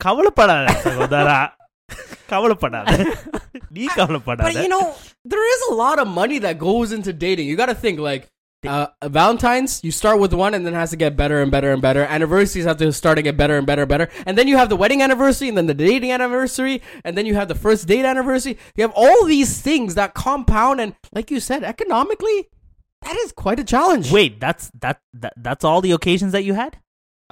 கவலைப்படாத 0.00 0.74
சகோதரா 0.84 1.38
கவலைப்படாத 2.32 2.92
நீ 3.76 3.86
கவலைப்படாத 3.98 4.46
but 4.48 4.58
you 4.64 4.70
know, 4.74 4.84
there 5.32 5.46
is 5.54 5.62
a 5.70 5.74
lot 5.84 5.98
of 6.02 6.08
money 6.20 6.38
that 6.46 6.56
goes 6.68 6.90
into 6.96 7.12
dating. 7.24 7.48
You 7.52 7.56
got 7.64 7.72
to 7.76 7.80
think 7.86 7.98
like. 8.10 8.24
Uh, 8.72 8.88
Valentine's, 9.18 9.72
you 9.86 9.90
start 9.98 10.16
with 10.22 10.32
one 10.40 10.52
and 10.56 10.62
then 10.64 10.74
it 10.74 10.80
has 10.80 10.90
to 10.94 10.98
get 11.02 11.12
better 11.20 11.36
and 11.42 11.50
better 11.54 11.70
and 11.74 11.80
better. 11.86 12.02
Anniversaries 12.16 12.66
have 12.70 12.76
to 12.82 12.88
start 12.98 13.16
to 13.20 13.22
get 13.28 13.34
better 13.42 13.56
and 13.60 13.66
better 13.70 13.84
and 13.86 13.88
better. 13.88 14.06
And 14.26 14.34
then 14.38 14.46
you 14.50 14.56
have 14.58 14.68
the 14.72 14.76
wedding 14.82 15.00
anniversary 15.06 15.48
and 15.50 15.56
then 15.58 15.68
the 15.70 15.78
dating 15.82 16.12
anniversary 16.16 16.74
and 17.02 17.16
then 17.16 17.24
you 17.28 17.34
have 17.38 17.48
the 17.52 17.54
first 17.54 17.82
date 17.92 18.04
anniversary. 18.04 18.58
You 18.76 18.82
have 18.86 18.92
all 19.04 19.24
these 19.34 19.52
things 19.68 19.94
that 20.00 20.12
compound 20.12 20.78
and 20.84 20.92
like 21.18 21.30
you 21.34 21.40
said, 21.40 21.64
economically, 21.64 22.38
that 23.06 23.16
is 23.16 23.32
quite 23.32 23.58
a 23.58 23.64
challenge. 23.64 24.12
Wait, 24.12 24.38
that's 24.44 24.70
that, 24.84 25.00
that 25.14 25.32
that's 25.48 25.64
all 25.64 25.80
the 25.80 25.92
occasions 25.92 26.32
that 26.32 26.44
you 26.44 26.52
had? 26.52 26.78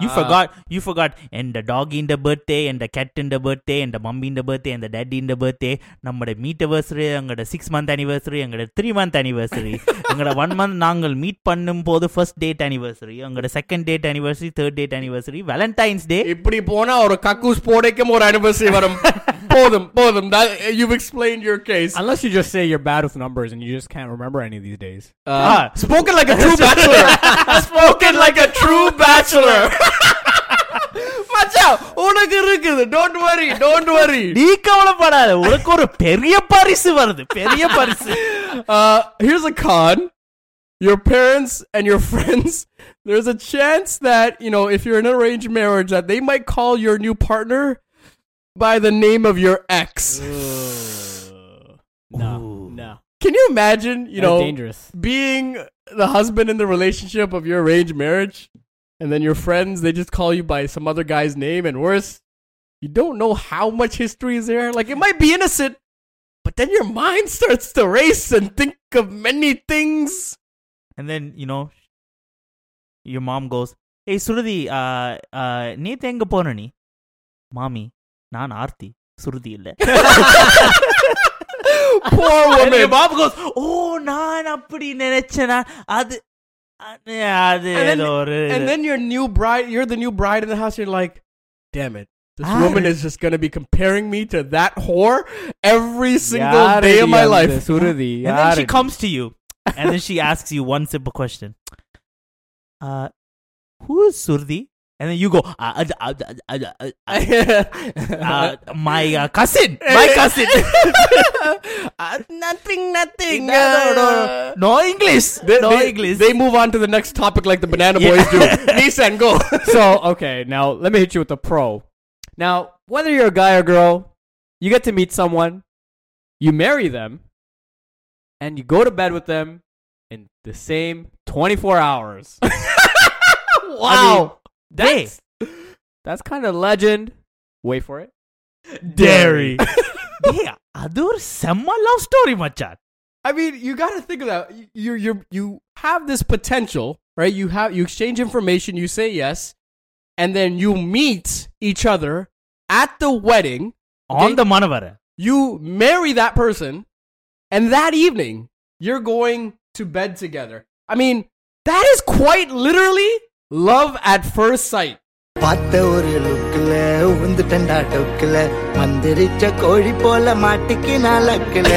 You 0.01 0.07
Uh, 0.09 0.13
forgot 0.17 0.45
you 0.73 0.79
forgot 0.81 1.11
and 1.31 1.53
the 1.55 1.61
dog 1.61 1.93
in 1.93 2.05
the 2.11 2.15
birthday 2.17 2.61
and 2.69 2.79
the 2.83 2.87
cat 2.87 3.09
in 3.15 3.27
the 3.33 3.39
birthday 3.47 3.75
and 3.83 3.91
the 3.95 3.99
mummy 4.05 4.27
in 4.29 4.35
the 4.39 4.43
birthday 4.47 4.71
and 4.75 4.81
the 4.85 4.89
daddy 4.95 5.17
in 5.21 5.27
the 5.31 5.35
birthday 5.43 5.73
நம்மட 6.07 6.31
meet 6.45 6.63
anniversary 6.65 7.05
எங்களோட 7.17 7.43
six 7.51 7.69
month 7.75 7.91
anniversary 7.95 8.39
எங்களோட 8.45 8.65
three 8.79 8.91
month 8.99 9.17
anniversary 9.21 9.75
எங்களோட 10.11 10.31
one 10.43 10.55
month 10.61 10.79
நாங்கள் 10.85 11.15
meet 11.23 11.41
பண்ணும் 11.49 11.83
போது 11.89 12.07
first 12.13 12.39
date 12.45 12.63
anniversary 12.67 13.17
எங்களோட 13.27 13.51
second 13.57 13.87
date 13.89 14.07
anniversary 14.13 14.51
third 14.59 14.77
date 14.79 14.95
anniversary 15.01 15.41
Valentine's 15.51 16.07
Day 16.13 16.19
இப்படி 16.35 16.61
போனா 16.71 16.95
ஒரு 17.05 17.17
கக்கூஸ் 17.27 17.61
போடைக்கும் 17.69 18.13
ஒரு 18.17 18.25
anniversary 18.31 18.73
வரும் 18.77 18.97
போதும் 19.54 19.86
போதும் 19.98 20.28
that 20.34 20.48
you've 20.78 20.94
explained 20.98 21.42
your 21.42 21.58
case 21.70 21.92
Unless 22.02 22.22
you 22.24 22.30
just 22.30 22.50
say 22.56 22.62
you're 22.70 22.84
bad 22.92 23.02
with 23.06 23.16
numbers 23.24 23.50
and 23.52 23.60
you 23.64 23.70
just 23.78 23.90
can't 23.94 24.10
remember 24.16 24.40
any 24.48 24.56
of 24.60 24.64
these 24.68 24.80
days. 24.88 25.04
uh, 25.26 25.40
Ah. 25.52 25.64
spoken 25.84 26.14
like 26.20 26.30
a 26.36 26.38
true 26.44 26.56
bachelor 26.64 27.04
spoken 27.68 28.14
like 28.24 28.38
a 28.46 28.50
true 28.62 28.86
bachelor 29.04 29.60
மச்சான் 31.34 31.74
உனக்கு 32.04 32.36
இருக்குது 32.42 32.84
don't 32.96 33.16
worry 33.24 33.48
don't 33.66 33.88
worry 33.96 34.22
நீ 34.38 34.46
கவலைப்படாத 34.68 35.32
உனக்கு 35.44 35.70
ஒரு 35.76 35.86
பெரிய 36.04 36.36
பரிசு 36.52 36.92
வருது 37.00 37.24
பெரிய 37.38 37.64
பரிசு 37.78 38.12
uh, 38.76 39.00
here's 39.26 39.46
a 39.52 39.56
con 39.66 39.96
your 40.80 40.96
parents 41.12 41.54
and 41.76 41.84
your 41.90 42.00
friends 42.12 42.52
there's 43.08 43.28
a 43.34 43.38
chance 43.52 43.90
that 44.08 44.30
you 44.44 44.50
know 44.54 44.64
if 44.76 44.80
you're 44.86 45.00
in 45.02 45.08
an 45.12 45.16
arranged 45.20 45.50
marriage 45.60 45.90
that 45.96 46.06
they 46.12 46.20
might 46.30 46.44
call 46.56 46.72
your 46.86 46.96
new 47.06 47.14
partner 47.30 47.62
by 48.56 48.78
the 48.78 48.90
name 48.90 49.24
of 49.26 49.38
your 49.38 49.64
ex 49.68 50.20
No, 52.10 52.40
Ooh. 52.40 52.70
no. 52.70 52.98
can 53.20 53.34
you 53.34 53.46
imagine 53.50 54.06
you 54.06 54.20
That's 54.20 54.22
know 54.22 54.38
dangerous. 54.40 54.90
being 55.08 55.46
the 56.02 56.08
husband 56.08 56.48
in 56.50 56.56
the 56.56 56.66
relationship 56.66 57.32
of 57.32 57.46
your 57.46 57.62
arranged 57.62 57.94
marriage 57.94 58.38
and 59.00 59.12
then 59.12 59.22
your 59.22 59.34
friends 59.34 59.80
they 59.82 59.92
just 59.92 60.12
call 60.18 60.32
you 60.38 60.42
by 60.42 60.66
some 60.66 60.88
other 60.88 61.04
guy's 61.04 61.36
name 61.36 61.64
and 61.66 61.80
worse 61.80 62.20
you 62.80 62.88
don't 63.00 63.18
know 63.22 63.34
how 63.34 63.66
much 63.70 63.96
history 63.96 64.36
is 64.36 64.46
there 64.52 64.72
like 64.72 64.88
it 64.88 64.98
might 65.04 65.18
be 65.18 65.32
innocent 65.34 65.76
but 66.44 66.56
then 66.56 66.70
your 66.70 66.84
mind 66.84 67.28
starts 67.28 67.72
to 67.72 67.86
race 67.86 68.32
and 68.32 68.56
think 68.56 68.76
of 68.94 69.12
many 69.28 69.52
things 69.74 70.36
and 70.96 71.08
then 71.08 71.32
you 71.36 71.46
know 71.52 71.70
your 73.04 73.20
mom 73.30 73.48
goes 73.56 73.70
hey 74.08 74.18
Shruti 74.26 74.58
uh, 74.78 75.10
uh, 75.40 75.66
நேத்து 75.84 76.06
எங்க 76.12 76.24
போன 76.34 76.52
நீ 76.60 76.66
மாமி 77.58 77.84
நான் 78.32 78.52
ஆர்த்தி 78.62 78.88
சுருதி 79.18 79.52
இல்ல 79.58 79.68
poor 82.16 82.42
And 82.62 82.74
your 82.74 82.88
woman 82.88 82.90
mom 82.96 83.10
goes 83.20 83.34
ஓ 83.62 83.64
நான் 84.10 84.48
அப்படி 84.56 84.88
நினைச்சேனா 85.04 85.58
அது 85.98 86.16
அது 86.80 87.14
அது 87.50 87.70
And 87.78 87.86
then- 87.88 88.00
ஏதோ 88.00 88.10
ஒரு 88.20 88.36
and 88.54 88.62
then 88.70 88.82
your 88.88 88.98
new 89.12 89.24
bride 89.38 89.66
you're 89.74 89.88
the 89.94 90.00
new 90.04 90.12
bride 90.20 90.44
in 90.46 90.50
the 90.54 90.60
house 90.62 90.76
you're 90.80 90.94
like 91.00 91.14
damn 91.76 91.96
it 92.02 92.08
this 92.38 92.48
Ah. 92.50 92.58
woman 92.64 92.84
is 92.90 92.98
just 93.06 93.18
going 93.22 93.34
to 93.36 93.42
be 93.46 93.50
comparing 93.58 94.06
me 94.14 94.20
to 94.34 94.40
that 94.56 94.74
whore 94.86 95.18
every 95.74 96.14
single 96.30 96.60
Yaaradi 96.66 96.86
day 96.88 96.98
of 97.06 97.10
my 97.16 97.22
அந்த 97.24 97.32
life 97.36 97.54
Shruti 97.68 98.12
and 98.26 98.34
then 98.38 98.50
she 98.50 98.62
Yaaradi? 98.62 98.66
comes 98.76 98.94
to 99.04 99.08
you 99.16 99.26
and 99.76 99.84
then 99.92 100.02
she 100.08 100.16
asks 100.30 100.50
you 100.56 100.62
one 100.76 100.84
simple 100.94 101.14
question 101.20 101.50
uh 102.80 103.06
who 103.80 103.96
is 104.08 104.14
Surdi 104.26 104.60
And 104.99 105.09
then 105.09 105.17
you 105.17 105.29
go 105.29 105.39
uh, 105.39 105.53
uh, 105.59 105.85
uh, 105.99 106.13
uh, 106.47 106.59
uh, 106.77 106.91
uh, 107.07 107.63
uh, 108.13 108.55
my 108.75 109.15
uh, 109.15 109.27
cousin 109.27 109.77
my 109.87 110.07
cousin 110.13 110.45
Uh, 111.99 112.19
nothing, 112.29 112.91
nothing. 112.93 113.45
no, 113.47 113.93
no, 113.95 114.07
Uh, 114.09 114.53
no 114.57 114.81
English 114.81 115.35
They, 115.43 115.59
no 115.59 115.69
they- 115.77 115.89
English 115.89 116.17
they 116.17 116.33
move 116.33 116.55
on 116.55 116.71
to 116.71 116.79
the 116.79 116.87
next 116.87 117.15
topic 117.15 117.45
like 117.45 117.61
the 117.61 117.67
Banana 117.67 117.99
Yeah. 117.99 118.15
Boys 118.15 118.27
do. 118.31 118.39
Nissan, 118.73 119.17
go. 119.19 119.37
so 119.71 119.99
okay, 120.15 120.43
now 120.47 120.71
let 120.71 120.91
me 120.93 120.99
hit 120.99 121.13
you 121.15 121.21
with 121.21 121.27
the 121.29 121.37
pro. 121.37 121.83
Now, 122.37 122.73
whether 122.87 123.09
you're 123.11 123.27
a 123.27 123.31
guy 123.31 123.55
or 123.55 123.63
girl, 123.63 124.11
you 124.59 124.69
get 124.69 124.83
to 124.85 124.91
meet 124.91 125.11
someone, 125.11 125.63
you 126.39 126.51
marry 126.51 126.87
them, 126.87 127.19
and 128.41 128.57
you 128.57 128.63
go 128.63 128.83
to 128.83 128.91
bed 128.91 129.11
with 129.13 129.25
them 129.27 129.61
in 130.09 130.27
the 130.43 130.53
same 130.53 131.11
24 131.27 131.77
hours. 131.77 132.39
wow. 133.69 134.39
That's 134.73 135.21
that's 136.03 136.21
kind 136.21 136.45
of 136.45 136.55
legend. 136.55 137.11
Wait 137.63 137.83
for 137.83 137.99
it. 137.99 138.11
Dairy. 138.95 139.57
yeah, 140.33 140.55
love 141.77 142.01
story 142.01 142.35
machan. 142.35 142.75
I 143.23 143.31
mean, 143.31 143.55
you 143.59 143.75
got 143.75 143.91
to 143.91 144.01
think 144.01 144.21
of 144.21 144.27
that. 144.27 144.51
You 144.73 144.93
you 144.93 145.25
you 145.31 145.61
have 145.77 146.07
this 146.07 146.23
potential, 146.23 146.99
right? 147.15 147.33
You 147.33 147.47
have 147.49 147.73
you 147.75 147.83
exchange 147.83 148.19
information, 148.19 148.75
you 148.75 148.87
say 148.87 149.09
yes, 149.09 149.55
and 150.17 150.35
then 150.35 150.57
you 150.57 150.75
meet 150.75 151.47
each 151.61 151.85
other 151.85 152.29
at 152.67 152.99
the 152.99 153.11
wedding 153.11 153.73
on 154.09 154.35
the 154.35 154.43
manavara. 154.43 154.97
You 155.17 155.59
marry 155.59 156.13
that 156.13 156.35
person, 156.35 156.85
and 157.51 157.71
that 157.71 157.93
evening 157.93 158.49
you're 158.79 158.99
going 158.99 159.53
to 159.75 159.85
bed 159.85 160.17
together. 160.17 160.65
I 160.87 160.95
mean, 160.95 161.25
that 161.65 161.85
is 161.93 162.01
quite 162.01 162.49
literally 162.49 163.09
love 163.52 163.92
at 164.14 164.24
first 164.38 164.66
sight. 164.74 164.96
பார்த்த 165.36 165.80
ஒரு 165.94 166.12
லுக்குல 166.24 166.72
உந்துட்டண்டா 167.24 167.76
டொக்குல 167.92 168.36
மந்திரிச்ச 168.78 169.50
கோழி 169.62 169.92
போல 170.04 170.34
மாட்டிக்கு 170.44 170.96
நாளக்குல 171.06 171.72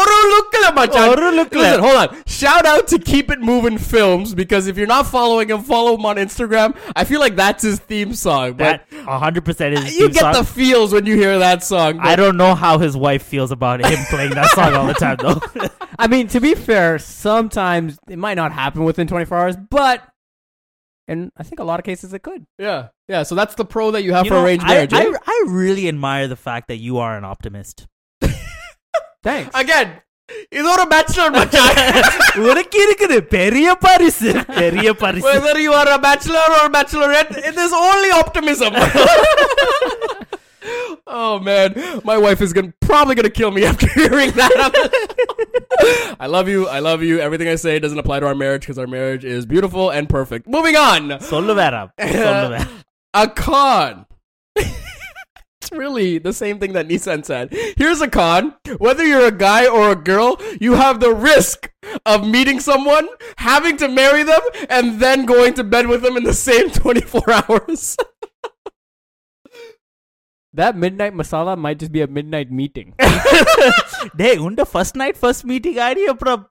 Oru 0.00 0.18
Lukla, 0.32 0.68
machan. 0.74 1.06
Oru 1.12 1.28
Lukla. 1.36 1.60
Listen, 1.62 1.80
hold 1.84 1.96
on. 2.02 2.08
Shout 2.34 2.66
out 2.72 2.84
to 2.92 2.96
Keep 3.08 3.30
It 3.34 3.40
Moving 3.48 3.76
Films 3.92 4.34
because 4.40 4.68
if 4.70 4.76
you're 4.78 4.92
not 4.92 5.06
following 5.14 5.48
him, 5.52 5.62
follow 5.70 5.92
him 5.96 6.04
on 6.10 6.16
Instagram. 6.16 6.76
I 7.00 7.04
feel 7.10 7.20
like 7.24 7.34
that's 7.40 7.64
his 7.68 7.78
theme 7.90 8.12
song. 8.14 8.52
But 8.60 8.84
that 8.90 9.08
100% 9.16 9.72
is 9.72 9.82
his 9.86 9.96
you 9.98 10.06
theme 10.06 10.12
get 10.18 10.22
song. 10.26 10.32
the 10.38 10.44
feels 10.44 10.92
when 10.96 11.06
you 11.10 11.16
hear 11.16 11.34
that 11.46 11.64
song. 11.64 11.98
I 12.12 12.14
don't 12.22 12.38
know 12.42 12.54
how 12.64 12.74
his 12.84 12.96
wife 13.06 13.24
feels 13.34 13.50
about 13.58 13.84
him 13.84 13.98
playing 14.12 14.34
that 14.40 14.50
song 14.60 14.74
all 14.80 14.86
the 14.86 14.94
time 15.06 15.18
though 15.26 15.40
I 15.98 16.06
mean, 16.06 16.28
to 16.36 16.40
be 16.40 16.54
fair, 16.68 16.90
sometimes 16.98 17.98
it 18.08 18.20
might 18.26 18.38
not 18.42 18.52
happen 18.62 18.84
within 18.90 19.06
24 19.08 19.38
hours, 19.38 19.56
but 19.78 19.98
in 21.08 21.18
I 21.36 21.42
think 21.42 21.58
a 21.60 21.64
lot 21.70 21.78
of 21.80 21.84
cases 21.90 22.12
it 22.18 22.22
could. 22.28 22.42
yeah, 22.58 22.80
yeah. 23.08 23.22
So 23.28 23.34
that's 23.40 23.54
the 23.60 23.64
pro 23.74 23.90
that 23.94 24.02
you 24.06 24.12
have 24.16 24.24
You 24.26 24.30
for 24.32 24.36
know, 24.38 24.44
arranged 24.44 24.64
I, 24.66 24.74
marriage. 24.74 24.92
I, 24.92 25.04
eh? 25.06 25.12
I 25.34 25.36
really 25.62 25.86
admire 25.94 26.26
the 26.28 26.40
fact 26.48 26.68
that 26.68 26.76
you 26.88 26.98
are 26.98 27.16
an 27.16 27.24
optimist. 27.24 27.76
Thanks. 29.28 29.50
Again, 29.62 29.88
இது 30.56 30.66
ஒரு 30.74 30.84
bachelor 30.92 31.28
machan. 31.36 31.72
உனக்கு 32.48 32.78
இருக்குது 32.84 33.16
பெரிய 33.36 33.68
பரிசு 33.86 34.30
பெரிய 34.60 34.88
பரிசு 35.02 35.26
Whether 35.30 35.56
you 35.66 35.72
are 35.80 35.88
a 35.96 36.00
bachelor 36.08 36.44
or 36.56 36.62
a 36.68 36.72
bachelorette, 36.78 37.32
it 37.50 37.56
is 37.64 37.72
only 37.88 38.10
optimism. 38.22 38.72
oh 41.18 41.34
man, 41.48 41.68
my 42.10 42.16
wife 42.26 42.40
is 42.46 42.52
gonna 42.52 42.72
probably 42.90 43.14
gonna 43.20 43.36
kill 43.40 43.50
me 43.50 43.64
after 43.70 43.88
hearing 44.00 44.30
that. 44.42 44.72
I 46.19 46.27
love 46.27 46.47
you. 46.47 46.67
I 46.67 46.79
love 46.79 47.03
you. 47.03 47.19
Everything 47.19 47.47
I 47.47 47.55
say 47.55 47.79
doesn't 47.79 47.97
apply 47.99 48.19
to 48.19 48.27
our 48.27 48.35
marriage 48.35 48.61
because 48.61 48.77
our 48.77 48.87
marriage 48.87 49.25
is 49.25 49.45
beautiful 49.45 49.89
and 49.89 50.09
perfect. 50.09 50.47
Moving 50.47 50.75
on. 50.75 51.09
Sollu 51.19 51.55
A 53.13 53.29
con. 53.29 54.05
it's 54.55 55.71
really 55.71 56.17
the 56.17 56.33
same 56.33 56.59
thing 56.59 56.73
that 56.73 56.87
Nissan 56.87 57.23
said. 57.23 57.53
Here's 57.77 58.01
a 58.01 58.09
con. 58.09 58.55
Whether 58.77 59.05
you're 59.05 59.27
a 59.27 59.31
guy 59.31 59.67
or 59.67 59.91
a 59.91 59.95
girl, 59.95 60.39
you 60.59 60.73
have 60.73 60.99
the 60.99 61.13
risk 61.13 61.71
of 62.05 62.27
meeting 62.27 62.59
someone, 62.59 63.07
having 63.37 63.77
to 63.77 63.87
marry 63.87 64.23
them, 64.23 64.41
and 64.69 64.99
then 64.99 65.25
going 65.25 65.53
to 65.53 65.63
bed 65.63 65.87
with 65.87 66.01
them 66.01 66.17
in 66.17 66.23
the 66.23 66.33
same 66.33 66.69
24 66.71 67.23
hours. 67.31 67.97
that 70.54 70.76
midnight 70.84 71.14
masala 71.20 71.52
might 71.64 71.78
just 71.82 71.92
be 71.96 72.02
a 72.02 72.10
midnight 72.18 72.50
meeting. 72.60 72.88
டேய் 74.20 74.40
உண்ட 74.46 74.62
first 74.70 74.96
night 75.02 75.20
first 75.22 75.44
meeting 75.50 75.78
ஆடி 75.86 76.04
அப்புறம் 76.12 76.42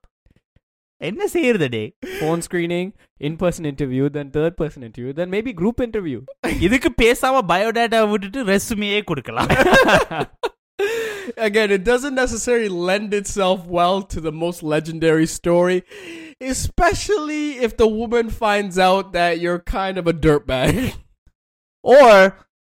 என்ன 1.02 1.28
செய்யறது 1.34 1.68
டே 1.76 1.84
Phone 2.22 2.42
screening, 2.46 2.88
in-person 3.28 3.65
interview, 3.72 4.06
then 4.15 4.28
third-person 4.38 4.82
interview, 4.88 5.12
then 5.20 5.30
maybe 5.36 5.52
group 5.62 5.78
interview. 5.88 6.20
இதுக்கு 6.68 6.89
பேசாம 7.04 7.44
biodata 7.52 8.02
விட்டுட்டு 8.13 8.42
resume 8.54 9.02
கொடுக்கலாம் 9.12 9.52
Again, 11.48 11.70
it 11.76 11.84
doesn't 11.84 12.15
necessarily 12.15 12.70
lend 12.89 13.13
itself 13.13 13.60
well 13.78 13.98
to 14.13 14.20
the 14.28 14.32
most 14.44 14.60
legendary 14.74 15.28
story, 15.36 15.78
especially 16.52 17.44
if 17.65 17.72
the 17.82 17.88
woman 18.00 18.30
finds 18.44 18.78
out 18.88 19.13
that 19.18 19.34
you're 19.44 19.62
kind 19.78 19.98
of 20.02 20.08
a 20.08 20.15
dirtbag. 20.26 20.74
or 21.84 22.15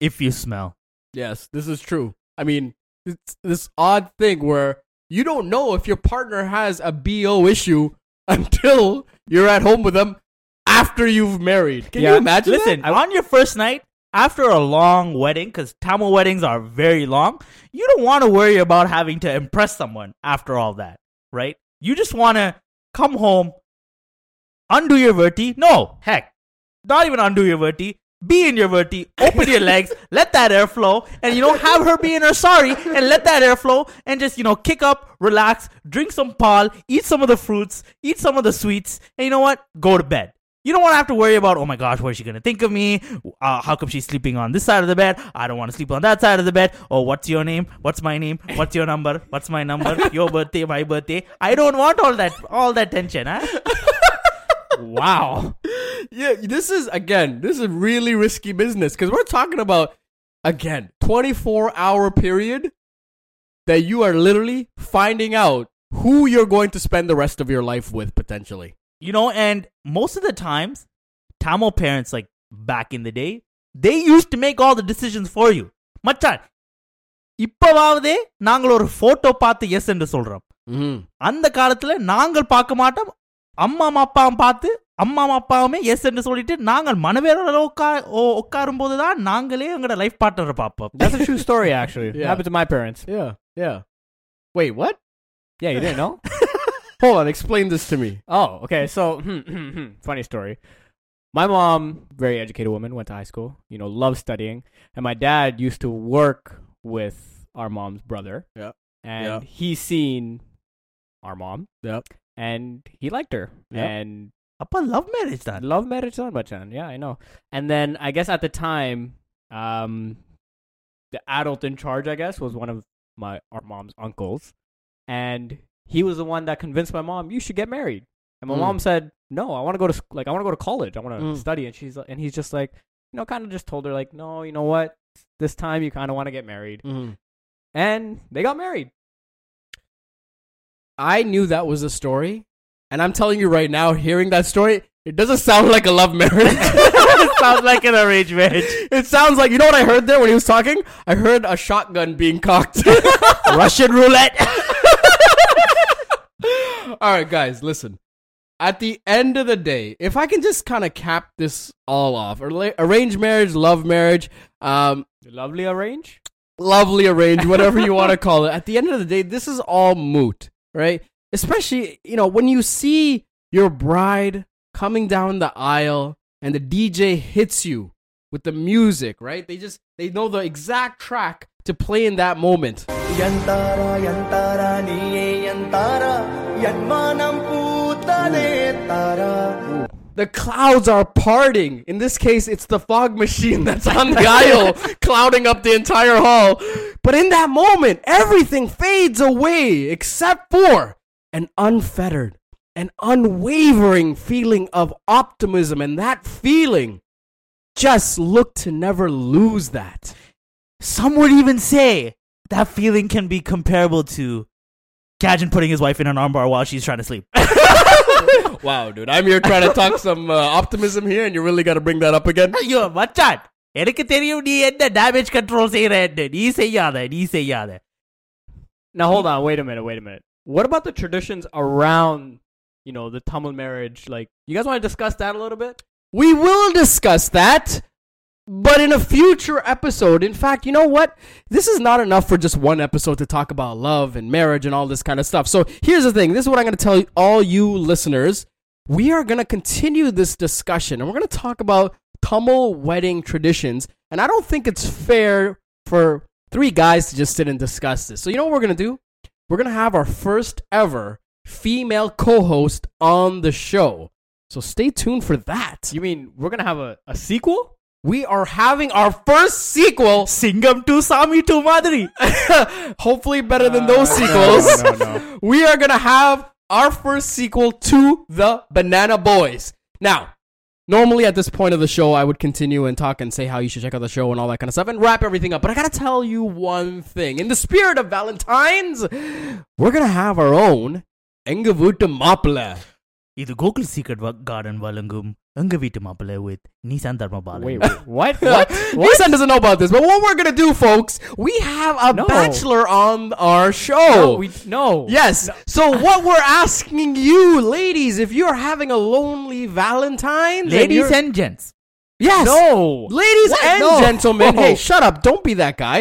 if 0.02 0.22
you 0.26 0.32
smell 0.44 0.70
yes, 1.12 1.49
this 1.53 1.68
is 1.68 1.81
true. 1.81 2.14
I 2.37 2.44
mean, 2.44 2.75
it's 3.07 3.37
this 3.42 3.68
odd 3.77 4.11
thing 4.18 4.44
where 4.44 4.83
you 5.09 5.25
don't 5.25 5.49
know 5.49 5.75
if 5.75 5.87
your 5.87 5.97
partner 5.97 6.44
has 6.44 6.81
a 6.83 6.92
BO 6.92 7.47
issue 7.47 7.90
until 8.29 9.07
you're 9.29 9.49
at 9.49 9.62
home 9.62 9.83
with 9.83 9.94
them 9.94 10.16
after 10.66 11.07
you've 11.07 11.40
married. 11.40 11.90
Can 11.90 12.03
you 12.03 12.14
imagine? 12.14 12.53
Listen, 12.53 12.83
that? 12.83 12.92
on 12.92 13.11
your 13.11 13.23
first 13.23 13.57
night, 13.57 13.83
after 14.12 14.42
a 14.42 14.59
long 14.59 15.14
wedding, 15.14 15.49
because 15.49 15.75
Tamil 15.81 16.12
weddings 16.12 16.42
are 16.42 16.61
very 16.61 17.07
long, 17.07 17.40
you 17.73 17.87
don't 17.88 18.05
want 18.05 18.23
to 18.23 18.31
worry 18.31 18.57
about 18.57 18.88
having 18.88 19.21
to 19.21 19.33
impress 19.35 19.77
someone 19.77 20.12
after 20.23 20.57
all 20.57 20.75
that, 20.75 20.99
right? 21.33 21.57
You 21.81 21.94
just 21.94 22.14
want 22.14 22.37
to 22.37 22.55
come 22.94 23.16
home, 23.16 23.53
undo 24.71 24.97
your 24.97 25.14
verti. 25.14 25.57
No, 25.57 25.99
heck, 26.01 26.33
not 26.85 27.07
even 27.07 27.21
undo 27.21 27.44
your 27.44 27.59
verti. 27.59 27.97
Be 28.27 28.49
in 28.49 28.57
your 28.57 28.69
verti, 28.69 29.07
open 29.21 29.49
your 29.49 29.61
legs, 29.61 29.93
let 30.11 30.33
that 30.33 30.51
air 30.51 30.67
flow, 30.67 31.07
and 31.23 31.37
you 31.37 31.41
know, 31.41 31.55
have 31.55 31.85
her 31.85 31.97
be 31.97 32.15
in 32.17 32.23
her 32.23 32.35
sorry 32.35 32.71
and 32.71 33.09
let 33.09 33.25
that 33.25 33.43
air 33.45 33.55
flow 33.55 33.87
and 34.07 34.19
just, 34.19 34.39
you 34.39 34.45
know, 34.45 34.57
kick 34.57 34.83
up, 34.83 35.17
relax, 35.21 35.69
drink 35.89 36.11
some 36.11 36.35
pal, 36.35 36.69
eat 36.89 37.05
some 37.05 37.23
of 37.23 37.29
the 37.29 37.37
fruits, 37.37 37.85
eat 38.03 38.19
some 38.19 38.37
of 38.37 38.43
the 38.43 38.53
sweets, 38.53 38.99
and 39.17 39.25
you 39.25 39.31
know 39.31 39.39
what? 39.41 39.65
Go 39.79 39.97
to 39.97 40.03
bed. 40.03 40.33
You 40.65 40.73
don't 40.73 40.83
want 40.83 40.93
to 40.93 40.97
have 40.97 41.07
to 41.07 41.15
worry 41.15 41.37
about, 41.37 41.57
oh 41.57 41.65
my 41.65 41.77
gosh, 41.77 42.01
what 42.01 42.11
is 42.11 42.17
she 42.17 42.25
going 42.25 42.35
to 42.35 42.41
think 42.41 42.61
of 42.63 42.73
me? 42.73 43.01
Uh, 43.41 43.63
how 43.63 43.77
come 43.77 43.89
she's 43.89 44.05
sleeping 44.05 44.37
on 44.37 44.51
this 44.51 44.65
side 44.65 44.83
of 44.83 44.89
the 44.89 44.97
bed? 44.97 45.19
I 45.35 45.47
don't 45.47 45.57
want 45.57 45.71
to 45.71 45.77
sleep 45.77 45.91
on 45.93 46.03
that 46.03 46.21
side 46.21 46.41
of 46.41 46.45
the 46.45 46.53
bed. 46.53 46.73
Oh, 46.91 47.03
what's 47.03 47.29
your 47.29 47.45
name? 47.45 47.69
What's 47.81 48.03
my 48.03 48.19
name? 48.19 48.41
What's 48.55 48.75
your 48.75 48.85
number? 48.85 49.23
What's 49.31 49.49
my 49.49 49.63
number? 49.63 49.97
Your 50.13 50.29
birthday, 50.29 50.65
my 50.65 50.83
birthday. 50.83 51.25
I 51.41 51.55
don't 51.55 51.77
want 51.77 52.01
all 52.01 52.15
that, 52.17 52.33
all 52.51 52.73
that 52.73 52.91
tension, 52.91 53.29
huh? 53.29 53.47
wow 54.81 55.55
yeah, 56.12 56.34
this 56.42 56.70
is 56.70 56.88
again, 56.88 57.42
this 57.42 57.60
is 57.60 57.68
really 57.68 58.16
risky 58.16 58.54
business 58.54 58.94
because 58.94 59.12
we're 59.12 59.24
talking 59.24 59.60
about 59.60 59.96
again 60.44 60.89
24 61.02 61.72
hour 61.76 62.12
period 62.12 62.72
that 63.68 63.82
you 63.82 64.04
are 64.04 64.13
literally 64.13 64.70
finding 64.78 65.36
out 65.36 65.70
who 65.92 66.26
you're 66.26 66.46
going 66.46 66.70
to 66.72 66.80
spend 66.80 67.10
the 67.10 67.16
rest 67.16 67.39
of 67.39 67.50
your 67.50 67.63
life 67.63 67.92
with 67.92 68.16
potentially. 68.16 68.76
You 69.02 69.12
know, 69.12 69.30
and 69.32 69.68
most 69.86 70.18
of 70.18 70.24
the 70.24 70.34
times, 70.34 70.86
Tamil 71.39 71.72
parents, 71.72 72.13
like 72.13 72.28
back 72.52 72.94
in 72.94 73.04
the 73.04 73.12
day, 73.12 73.44
they 73.76 73.96
used 73.96 74.32
to 74.32 74.38
make 74.38 74.62
all 74.62 74.76
the 74.76 74.88
decisions 74.94 75.30
for 75.30 75.52
you. 75.52 75.66
மச்சான் 76.08 76.42
இப்பவாவதே 77.39 78.16
நாங்கள் 78.48 78.74
ஒரு 78.78 78.88
photo 79.00 79.30
பார்த்து 79.44 79.70
S 79.78 79.92
என்று 79.94 80.08
சொல்றோம் 80.16 80.44
Mm-hmm. 80.72 80.98
அந்த 81.28 81.46
காலத்துல 81.56 81.94
நாங்கள் 82.10 82.52
பார்க்க 82.52 82.76
மாட்டோம் 82.82 83.10
அம்மா 83.66 83.88
அப்பாவும் 84.04 84.38
பார்த்து 84.44 84.70
அம்மா 84.98 85.39
அப்பாவுமே 85.39 85.80
எஸ் 85.84 86.06
என்று 86.06 86.22
சொல்லிட்டு 86.22 86.58
நாங்கள் 86.58 86.96
மனவேரோட 86.96 87.68
உட்கா 87.68 87.88
உட்காரும் 88.42 88.78
போதுதான் 88.78 89.22
நாங்களே 89.22 89.78
எங்களோட 89.78 89.96
லைஃப் 89.96 90.18
பார்ட்னரை 90.24 90.54
பார்ப்போம் 90.54 90.92
That's 90.96 91.13
a 91.13 91.26
true 91.26 91.38
story, 91.38 91.72
actually. 91.74 92.20
Yeah. 92.20 92.28
Happened 92.28 92.46
to 92.46 92.52
my 92.52 92.66
parents. 92.66 93.06
Yeah, 93.08 93.32
yeah. 93.56 93.78
Wait, 94.56 94.72
what? 94.72 94.96
Yeah, 95.62 95.70
you 95.70 95.80
didn't 95.80 95.98
know? 95.98 96.20
Hold 97.02 97.18
on, 97.18 97.28
explain 97.28 97.68
this 97.70 97.88
to 97.89 97.98
me. 97.98 98.10
Oh, 98.28 98.60
okay. 98.66 98.88
So, 98.88 99.04
funny 100.02 100.24
story. 100.24 100.58
My 101.34 101.48
mom, 101.48 101.82
very 102.24 102.39
educated 102.39 102.72
woman, 102.72 102.94
went 102.96 103.08
to 103.08 103.13
high 103.13 103.24
school. 103.24 103.58
You 103.70 103.78
know, 103.78 103.88
loved 103.88 104.18
studying, 104.18 104.63
and 104.96 105.04
my 105.04 105.13
dad 105.13 105.60
used 105.60 105.82
to 105.82 105.89
work 105.89 106.62
with 106.84 107.48
our 107.56 107.70
mom's 107.70 108.02
brother. 108.02 108.46
Yeah. 108.56 108.72
and 109.04 109.26
Yeah. 109.28 109.39
he's 109.58 109.80
seen 109.80 110.42
our 111.24 111.36
mom, 111.36 111.68
Yep. 111.84 112.04
and 112.38 112.84
he 113.00 113.10
liked 113.10 113.34
her, 113.34 113.46
Yeah. 113.72 113.88
and 113.96 114.12
அப்ப 114.63 114.80
love 114.94 115.08
marriage 115.16 115.46
தான் 115.50 115.63
love 115.72 115.86
marriage 115.94 116.18
son 116.20 116.32
bachan. 116.38 116.68
Yeah, 116.78 116.88
I 116.94 116.98
know. 116.98 117.13
And 117.52 117.70
then 117.74 117.89
I 118.08 118.12
guess 118.18 118.30
at 118.36 118.42
the 118.46 118.52
time, 118.66 119.00
um, 119.62 119.94
the 121.13 121.22
adult 121.39 121.63
in 121.70 121.76
charge, 121.84 122.08
I 122.08 122.16
guess, 122.16 122.39
was 122.44 122.54
one 122.63 122.70
of 122.74 122.80
my 123.24 123.34
our 123.52 123.63
mom's 123.72 123.94
uncles, 124.08 124.44
and 125.08 125.48
he 125.96 126.02
was 126.08 126.18
the 126.22 126.28
one 126.36 126.46
that 126.46 126.60
convinced 126.66 126.94
my 127.00 127.02
mom 127.12 127.32
you 127.36 127.39
should 127.39 127.60
get 127.62 127.70
married. 127.78 128.04
And 128.42 128.50
my 128.52 128.56
Mm. 128.58 128.63
mom 128.66 128.80
said, 128.88 129.04
"No, 129.39 129.46
I 129.58 129.62
want 129.66 129.76
to 129.78 129.82
go 129.84 129.89
to 129.92 129.98
sc- 130.00 130.16
like 130.20 130.28
I 130.28 130.32
want 130.34 130.42
to 130.44 130.50
go 130.50 130.56
to 130.58 130.63
college. 130.70 130.96
I 130.98 131.04
want 131.06 131.16
to 131.20 131.26
Mm. 131.26 131.38
study." 131.46 131.66
And 131.68 131.76
she's 131.80 131.98
like- 132.00 132.10
and 132.12 132.20
he's 132.24 132.36
just 132.39 132.54
like, 132.60 132.72
you 133.12 133.18
know, 133.18 133.26
kind 133.34 133.44
of 133.46 133.52
just 133.58 133.68
told 133.72 133.86
her 133.86 133.94
like, 134.00 134.12
"No, 134.24 134.30
you 134.48 134.54
know 134.58 134.68
what? 134.74 134.89
This 135.44 135.56
time 135.66 135.82
you 135.86 135.92
kind 136.00 136.10
of 136.12 136.16
want 136.20 136.28
to 136.32 136.36
get 136.38 136.46
married." 136.54 136.82
Mm-hmm. 136.84 137.12
And 137.88 138.04
they 138.32 138.44
got 138.48 138.58
married. 138.66 138.89
I 140.98 141.24
knew 141.24 141.46
that 141.48 141.66
was 141.68 141.84
a 141.84 141.89
story, 141.89 142.34
and 142.90 143.03
I'm 143.03 143.12
telling 143.12 143.38
you 143.40 143.48
right 143.48 143.70
now, 143.70 143.92
hearing 143.92 144.31
that 144.31 144.46
story, 144.46 144.83
it 145.05 145.16
doesn't 145.16 145.38
sound 145.38 145.68
like 145.68 145.87
a 145.87 145.90
love 145.90 146.14
marriage. 146.14 146.33
it 146.37 147.38
sounds 147.38 147.62
like 147.64 147.85
an 147.85 147.94
arranged 147.94 148.33
marriage 148.35 148.64
it 148.90 149.07
sounds 149.07 149.38
like 149.38 149.51
you 149.51 149.59
know 149.59 149.64
what 149.66 149.74
I 149.74 149.85
heard 149.85 150.07
there 150.07 150.18
when 150.18 150.29
he 150.29 150.35
was 150.35 150.44
talking. 150.44 150.83
I 151.07 151.14
heard 151.14 151.44
a 151.44 151.57
shotgun 151.57 152.14
being 152.14 152.40
cocked. 152.40 152.83
Russian 153.48 153.92
roulette 153.92 154.37
all 157.01 157.12
right, 157.12 157.29
guys, 157.29 157.62
listen. 157.62 157.98
At 158.61 158.81
the 158.81 159.01
end 159.07 159.37
of 159.37 159.46
the 159.46 159.57
day, 159.57 159.96
if 160.01 160.16
I 160.16 160.27
can 160.27 160.42
just 160.42 160.66
kind 160.66 160.85
of 160.85 160.92
cap 160.94 161.31
this 161.38 161.72
all 161.87 162.16
off, 162.16 162.40
arranged 162.40 163.18
marriage, 163.18 163.55
love 163.55 163.85
marriage, 163.85 164.31
um, 164.61 165.07
Lovely 165.24 165.64
arrange. 165.64 166.20
lovely 166.59 167.07
arrange, 167.07 167.44
whatever 167.46 167.79
you 167.79 167.94
want 167.94 168.11
to 168.11 168.16
call 168.16 168.46
it. 168.46 168.51
At 168.51 168.66
the 168.66 168.77
end 168.79 168.88
of 168.88 168.98
the 168.98 169.05
day, 169.05 169.22
this 169.22 169.46
is 169.46 169.61
all 169.61 169.94
moot, 169.94 170.51
right? 170.74 171.03
especially 171.33 172.01
you 172.05 172.17
know 172.17 172.27
when 172.27 172.49
you 172.49 172.62
see 172.62 173.27
your 173.51 173.71
bride 173.71 174.45
coming 174.75 175.09
down 175.09 175.38
the 175.38 175.53
aisle 175.57 176.17
and 176.41 176.55
the 176.55 176.61
DJ 176.61 177.19
hits 177.19 177.64
you 177.67 177.93
with 178.31 178.43
the 178.43 178.53
music, 178.53 179.21
right? 179.21 179.47
They 179.47 179.57
just 179.57 179.81
they 179.97 180.11
know 180.11 180.29
the 180.29 180.38
exact 180.38 181.01
track 181.01 181.49
to 181.64 181.75
play 181.75 182.07
in 182.07 182.17
that 182.17 182.38
moment. 182.38 182.87
The 190.14 190.27
clouds 190.27 190.88
are 190.88 191.05
parting. 191.05 191.85
In 191.87 191.99
this 191.99 192.19
case, 192.19 192.49
it's 192.49 192.67
the 192.67 192.81
fog 192.81 193.17
machine 193.17 193.62
that's 193.62 193.87
on 193.87 194.11
the 194.11 194.27
aisle, 194.29 194.73
clouding 195.01 195.47
up 195.47 195.62
the 195.62 195.75
entire 195.75 196.17
hall. 196.17 196.61
But 197.05 197.14
in 197.14 197.29
that 197.29 197.49
moment, 197.49 198.01
everything 198.05 198.69
fades 198.69 199.21
away 199.21 199.91
except 199.91 200.51
for 200.51 200.98
an 201.32 201.50
unfettered, 201.58 202.38
an 202.76 202.92
unwavering 203.02 204.16
feeling 204.16 204.70
of 204.72 204.94
optimism. 205.08 205.82
And 205.82 205.98
that 206.00 206.26
feeling, 206.26 207.02
just 207.76 208.20
look 208.20 208.54
to 208.56 208.72
never 208.72 209.10
lose 209.10 209.70
that. 209.70 210.13
Some 210.80 211.16
would 211.16 211.32
even 211.32 211.60
say 211.60 212.16
that 212.50 212.68
feeling 212.68 213.08
can 213.08 213.28
be 213.28 213.39
comparable 213.39 214.04
to 214.18 214.48
Gajan 215.22 215.52
putting 215.52 215.70
his 215.70 215.80
wife 215.80 216.00
in 216.02 216.08
an 216.08 216.18
armbar 216.18 216.50
while 216.50 216.66
she's 216.66 216.84
trying 216.84 216.98
to 216.98 217.04
sleep. 217.04 217.26
Wow, 218.62 218.92
dude. 218.92 219.10
I'm 219.10 219.26
here 219.26 219.39
trying 219.39 219.68
to 219.68 219.74
talk 219.74 219.98
some 219.98 220.30
uh, 220.30 220.36
optimism 220.36 221.06
here, 221.06 221.26
and 221.26 221.36
you 221.36 221.42
really 221.42 221.63
got 221.63 221.74
to 221.76 221.82
bring 221.82 222.00
that 222.00 222.13
up 222.18 222.28
again. 222.32 222.52
ஐயோ 222.62 222.82
மச்சான் 222.98 223.42
எனக்கு 223.82 224.04
தெரியும் 224.12 224.44
நீ 224.48 224.54
என்ன 224.70 224.89
damage 224.98 225.32
control 225.36 225.72
செய்யறன்னு 225.76 226.26
நீ 226.36 226.44
செய்யாத 226.60 227.08
நீ 227.16 227.22
செய்யாத 227.36 227.72
Now 229.00 229.08
hold 229.13 229.28
on, 229.32 229.38
wait 229.48 229.60
a 229.62 229.66
minute, 229.70 229.84
wait 229.89 230.00
a 230.02 230.06
minute. 230.08 230.24
What 230.49 230.65
about 230.65 230.85
the 230.85 230.93
traditions 230.93 231.47
around, 231.53 232.41
you 232.87 232.93
know, 232.95 233.11
the 233.11 233.21
Tamil 233.21 233.53
marriage? 233.53 234.09
Like, 234.09 234.31
you 234.47 234.57
guys 234.57 234.65
want 234.65 234.83
to 234.83 234.89
discuss 234.89 235.15
that 235.17 235.37
a 235.37 235.39
little 235.39 235.59
bit? 235.59 235.83
We 236.11 236.33
will 236.33 236.73
discuss 236.73 237.29
that, 237.29 237.83
but 238.47 238.81
in 238.81 238.91
a 238.91 238.99
future 238.99 239.61
episode. 239.67 240.25
In 240.25 240.33
fact, 240.33 240.65
you 240.65 240.73
know 240.73 240.89
what? 240.89 241.19
This 241.51 241.69
is 241.69 241.81
not 241.81 242.01
enough 242.01 242.27
for 242.27 242.39
just 242.39 242.57
one 242.57 242.81
episode 242.81 243.19
to 243.19 243.27
talk 243.27 243.51
about 243.51 243.77
love 243.77 244.17
and 244.17 244.33
marriage 244.33 244.65
and 244.65 244.75
all 244.75 244.87
this 244.87 245.03
kind 245.03 245.21
of 245.21 245.27
stuff. 245.27 245.47
So 245.47 245.67
here's 245.83 246.05
the 246.05 246.15
thing 246.15 246.33
this 246.33 246.47
is 246.47 246.49
what 246.49 246.59
I'm 246.59 246.65
going 246.65 246.77
to 246.79 246.83
tell 246.83 247.05
all 247.15 247.43
you 247.43 247.71
listeners. 247.71 248.47
We 248.87 249.13
are 249.13 249.25
going 249.25 249.37
to 249.37 249.45
continue 249.45 250.11
this 250.11 250.35
discussion 250.35 251.03
and 251.03 251.11
we're 251.11 251.19
going 251.19 251.29
to 251.29 251.37
talk 251.37 251.61
about 251.61 251.95
Tamil 252.23 252.75
wedding 252.75 253.21
traditions. 253.21 253.87
And 254.11 254.19
I 254.19 254.27
don't 254.27 254.47
think 254.47 254.67
it's 254.67 254.89
fair 254.89 255.61
for 255.85 256.25
three 256.51 256.71
guys 256.71 257.11
to 257.11 257.17
just 257.17 257.37
sit 257.37 257.49
and 257.49 257.59
discuss 257.59 258.09
this. 258.09 258.23
So, 258.23 258.31
you 258.31 258.39
know 258.39 258.45
what 258.45 258.55
we're 258.55 258.61
going 258.61 258.75
to 258.75 258.83
do? 258.83 258.99
We're 259.49 259.57
going 259.57 259.67
to 259.67 259.73
have 259.73 259.95
our 259.95 260.05
first 260.05 260.63
ever 260.71 261.21
female 261.45 262.11
co 262.11 262.43
host 262.43 262.87
on 263.01 263.41
the 263.41 263.53
show. 263.53 264.11
So 264.51 264.61
stay 264.61 264.91
tuned 264.91 265.25
for 265.25 265.37
that. 265.37 265.91
You 265.93 266.01
mean 266.01 266.33
we're 266.35 266.49
gonna 266.49 266.65
have 266.65 266.79
a, 266.79 266.97
a 267.07 267.15
sequel? 267.15 267.79
we 268.05 268.25
are 268.25 268.45
having 268.45 268.91
our 268.93 269.13
first 269.13 269.59
sequel. 269.59 270.25
Singam 270.27 270.87
to 270.87 271.03
Sami 271.03 271.43
to 271.43 271.63
Madri. 271.63 272.09
Hopefully, 273.01 273.41
better 273.41 273.69
than 273.69 273.87
those 273.87 274.11
sequels. 274.11 274.67
Uh, 274.67 274.83
no, 274.83 274.93
no, 274.93 275.19
no. 275.19 275.39
we 275.43 275.65
are 275.65 275.77
gonna 275.77 275.99
have 275.99 276.51
our 276.71 276.91
first 276.91 277.31
sequel 277.31 277.73
to 277.73 278.25
the 278.29 278.65
Banana 278.71 279.19
Boys. 279.19 279.73
Now, 280.01 280.35
normally 280.88 281.24
at 281.24 281.37
this 281.37 281.48
point 281.48 281.74
of 281.74 281.81
the 281.81 281.87
show, 281.87 282.14
I 282.14 282.24
would 282.24 282.40
continue 282.40 282.87
and 282.87 282.98
talk 282.98 283.20
and 283.20 283.33
say 283.33 283.46
how 283.46 283.61
you 283.61 283.68
should 283.68 283.83
check 283.83 283.94
out 283.94 284.01
the 284.01 284.09
show 284.09 284.33
and 284.33 284.40
all 284.40 284.48
that 284.48 284.59
kind 284.59 284.68
of 284.68 284.74
stuff 284.74 284.88
and 284.88 285.01
wrap 285.01 285.22
everything 285.22 285.53
up. 285.53 285.62
But 285.62 285.70
I 285.70 285.74
gotta 285.74 285.90
tell 285.90 286.24
you 286.24 286.42
one 286.42 287.03
thing. 287.03 287.38
In 287.38 287.46
the 287.46 287.55
spirit 287.55 287.98
of 287.98 288.07
Valentine's, 288.07 289.07
we're 289.79 289.92
gonna 289.92 290.09
have 290.09 290.38
our 290.38 290.55
own 290.55 291.05
Engavuta 291.46 292.09
Mapla. 292.09 292.79
இது 293.42 293.52
Gokul 293.62 293.88
secret 293.94 294.24
garden 294.50 294.80
வழங்கும் 294.84 295.30
எங்க 295.62 295.76
வீட்டு 295.84 296.00
மாப்பிள்ளை 296.06 296.36
with 296.48 296.62
Nissan 296.89 297.20
Dharmapalan 297.22 297.66
Wait, 297.70 297.80
wait, 297.84 297.96
what? 298.18 298.36
What? 298.54 298.70
Nissan 299.04 299.32
doesn't 299.34 299.50
know 299.52 299.60
about 299.63 299.78
this, 299.82 299.92
but 299.96 300.04
what 300.10 300.20
we're 300.24 300.38
gonna 300.39 300.58
do, 300.62 300.70
folks, 300.84 301.13
we 301.48 301.54
have 301.72 301.96
a 302.08 302.12
No. 302.20 302.26
bachelor 302.34 302.82
on 303.06 303.20
our 303.52 303.70
show. 303.86 304.08
No, 304.16 304.28
we 304.42 304.48
no. 304.76 304.86
Yes. 305.18 305.38
So 305.76 305.84
what 306.06 306.20
we're 306.28 306.46
asking 306.63 307.12
you, 307.30 307.42
ladies, 307.78 308.18
if 308.26 308.32
you're 308.39 308.58
having 308.70 308.92
a 308.98 309.02
lonely 309.16 309.63
Valentine's, 309.82 310.70
and 310.72 310.78
ladies 310.82 311.00
you're- 311.02 311.18
and 311.20 311.30
gents 311.39 311.66
yes, 312.20 312.46
No. 312.52 312.62
ladies 313.22 313.54
What? 313.56 313.66
and 313.72 313.82
No. 313.88 313.94
gentlemen, 314.06 314.54
No. 314.56 314.63
hey, 314.63 314.74
shut 314.88 315.04
up! 315.10 315.16
Don't 315.28 315.44
be 315.50 315.56
that 315.63 315.78
guy. 315.86 316.00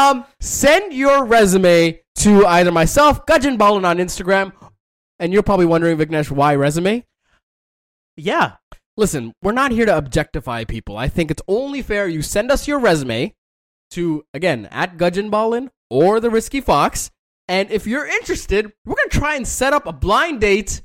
Um, 0.00 0.16
send 0.60 0.86
your 1.04 1.18
resume 1.36 1.78
to 2.24 2.32
either 2.56 2.74
myself, 2.82 3.14
Gudgeon 3.32 3.56
Ballin 3.64 3.86
on 3.92 3.98
Instagram, 4.06 4.48
and 5.19 5.33
you're 5.33 5.43
probably 5.43 5.65
wondering, 5.65 5.97
Viknesh, 5.97 6.31
why 6.31 6.55
resume? 6.55 7.05
yeah 8.17 8.55
Listen, 8.99 9.31
we're 9.41 9.53
not 9.53 9.71
here 9.71 9.85
to 9.85 9.97
objectify 9.97 10.65
people. 10.65 10.97
I 10.97 11.07
think 11.07 11.31
it's 11.31 11.41
only 11.47 11.81
fair 11.81 12.09
you 12.09 12.21
send 12.21 12.51
us 12.51 12.67
your 12.67 12.79
resume 12.79 13.33
to 13.91 14.25
again 14.33 14.67
at 14.71 14.97
Gudgeon 14.97 15.29
Ballin 15.29 15.71
or 15.89 16.19
the 16.19 16.29
Risky 16.29 16.59
Fox. 16.59 17.09
And 17.47 17.71
if 17.71 17.87
you're 17.87 18.05
interested, 18.05 18.73
we're 18.85 18.95
gonna 18.95 19.07
try 19.07 19.37
and 19.37 19.47
set 19.47 19.71
up 19.71 19.87
a 19.87 19.93
blind 19.93 20.41
date. 20.41 20.81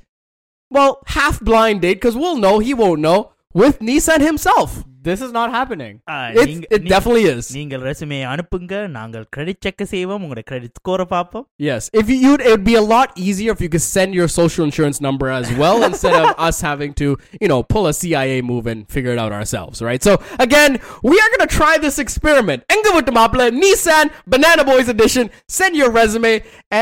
Well, 0.71 1.01
half 1.07 1.41
blind 1.41 1.81
date, 1.81 1.95
because 1.95 2.15
we'll 2.15 2.37
know, 2.37 2.59
he 2.59 2.73
won't 2.73 3.01
know, 3.01 3.33
with 3.53 3.79
Nissan 3.79 4.21
himself 4.21 4.85
This 5.08 5.20
is 5.24 5.30
not 5.36 5.48
happening. 5.56 5.92
Ah, 6.14 6.16
It's, 6.38 6.46
நீங்க- 6.48 6.66
it 6.76 6.80
நீ- 6.84 6.90
definitely 6.92 7.22
is. 7.34 7.44
நீங்கள் 7.58 7.82
ரெசுமே 7.88 8.18
அனுப்புங்க 8.32 8.72
நாங்கள் 8.96 9.24
credit 9.34 9.60
check 9.66 9.82
செய்வோம் 9.92 10.22
உங்களோட 10.24 10.42
credit 10.50 10.74
ஸ்கோரை 10.80 11.06
பார்ப்போம் 11.14 11.44
Yes. 11.68 11.82
If 12.00 12.06
you, 12.12 12.16
you'd, 12.24 12.42
it'd 12.48 12.66
be 12.70 12.74
a 12.82 12.84
lot 12.94 13.08
easier 13.26 13.52
if 13.56 13.60
you 13.64 13.70
could 13.74 13.86
send 13.96 14.10
your 14.18 14.28
social 14.40 14.64
insurance 14.68 14.98
number 15.06 15.28
as 15.38 15.48
well 15.62 15.78
instead 15.88 16.16
of 16.22 16.28
us 16.48 16.58
having 16.68 16.92
to, 17.02 17.08
you 17.42 17.48
know, 17.52 17.60
pull 17.74 17.86
a 17.92 17.94
CIA 18.00 18.36
move 18.50 18.66
and 18.72 18.80
figure 18.96 19.14
it 19.16 19.20
out 19.24 19.32
ourselves, 19.38 19.80
right? 19.88 20.02
So 20.08 20.14
again, 20.46 20.72
we 21.12 21.16
are 21.22 21.30
gonna 21.34 21.52
try 21.60 21.72
this 21.86 21.98
experiment. 22.06 22.60
Engavuttamapla, 22.76 23.46
Nissan, 23.62 24.06
Banana 24.34 24.64
Boys 24.72 24.90
edition. 24.96 25.26
Send 25.58 25.74
your 25.82 25.90
resume 26.00 26.34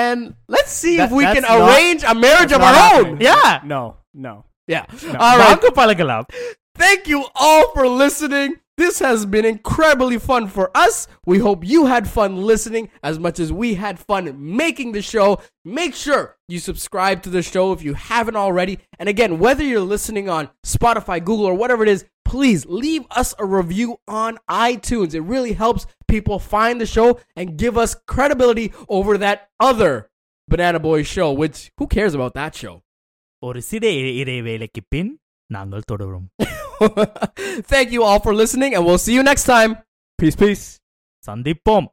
and 0.03 0.19
let's 0.57 0.75
see 0.83 0.97
That- 0.97 1.07
if 1.09 1.17
we 1.21 1.25
can 1.37 1.45
that's 1.45 1.55
not- 1.55 1.71
arrange 1.71 2.03
a 2.15 2.17
marriage 2.27 2.53
That's 2.57 2.61
of 2.61 2.69
not 2.69 2.75
our 2.75 2.89
happening. 2.89 3.15
own. 3.15 3.27
Yeah. 3.31 3.55
No, 3.75 3.83
no. 4.29 4.35
Yeah. 4.77 4.85
All 5.27 5.37
right. 5.43 5.49
வாங்க 6.73 6.73
பழகலாம் 6.73 6.73
Thank 6.85 7.09
you 7.13 7.21
all 7.35 7.65
for 7.75 7.87
listening. 8.03 8.51
This 8.77 8.97
has 9.01 9.21
been 9.27 9.45
incredibly 9.45 10.19
fun 10.27 10.45
for 10.47 10.67
us. 10.83 11.09
We 11.27 11.39
hope 11.47 11.61
you 11.65 11.87
had 11.87 12.05
fun 12.09 12.37
listening 12.51 12.85
as 13.03 13.19
much 13.19 13.39
as 13.45 13.51
we 13.63 13.75
had 13.75 13.97
fun 14.11 14.25
making 14.63 14.93
the 14.93 15.03
show. 15.03 15.29
Make 15.79 15.95
sure 15.97 16.23
you 16.53 16.61
subscribe 16.61 17.19
to 17.25 17.31
the 17.31 17.43
show 17.43 17.73
if 17.73 17.83
you 17.83 17.95
haven't 17.95 18.37
already. 18.37 18.79
And 19.01 19.09
again, 19.09 19.41
whether 19.41 19.65
you're 19.65 19.91
listening 19.97 20.29
on 20.29 20.51
Spotify, 20.75 21.19
Google, 21.19 21.47
or 21.47 21.55
whatever 21.55 21.83
it 21.83 21.89
is, 21.89 22.05
please 22.25 22.65
leave 22.85 23.05
us 23.23 23.35
a 23.39 23.45
review 23.45 23.89
on 24.07 24.39
iTunes. 24.49 25.13
It 25.15 25.23
really 25.23 25.55
helps 25.55 25.83
people 26.07 26.39
find 26.39 26.81
the 26.81 26.87
show 26.87 27.19
and 27.35 27.57
give 27.57 27.77
us 27.77 27.97
credibility 28.07 28.73
over 28.89 29.19
that 29.19 29.49
other 29.61 29.93
Banana 30.49 30.79
Boys 30.79 31.09
show, 31.09 31.33
which 31.33 31.73
who 31.79 31.89
cares 31.89 32.15
about 32.15 32.35
that 32.35 32.55
show? 32.55 32.77
ஒரு 33.43 33.63
சிறு 33.63 33.91
இ- 33.99 34.15
இடைவேளைக்கு 34.21 34.81
பின் 34.89 35.21
நாங்கள் 35.51 35.83
தொடரும் 35.83 36.29
thank 37.64 37.92
you 37.92 38.04
all 38.04 38.20
for 38.20 38.34
listening, 38.34 38.76
and 38.76 38.86
we'll 38.86 38.98
see 38.98 39.14
you 39.14 39.24
next 39.24 39.46
time. 39.46 39.78
Peace, 40.18 40.36
peace. 40.36 40.80
Sandeep 41.26 41.60
Bomb. 41.64 41.90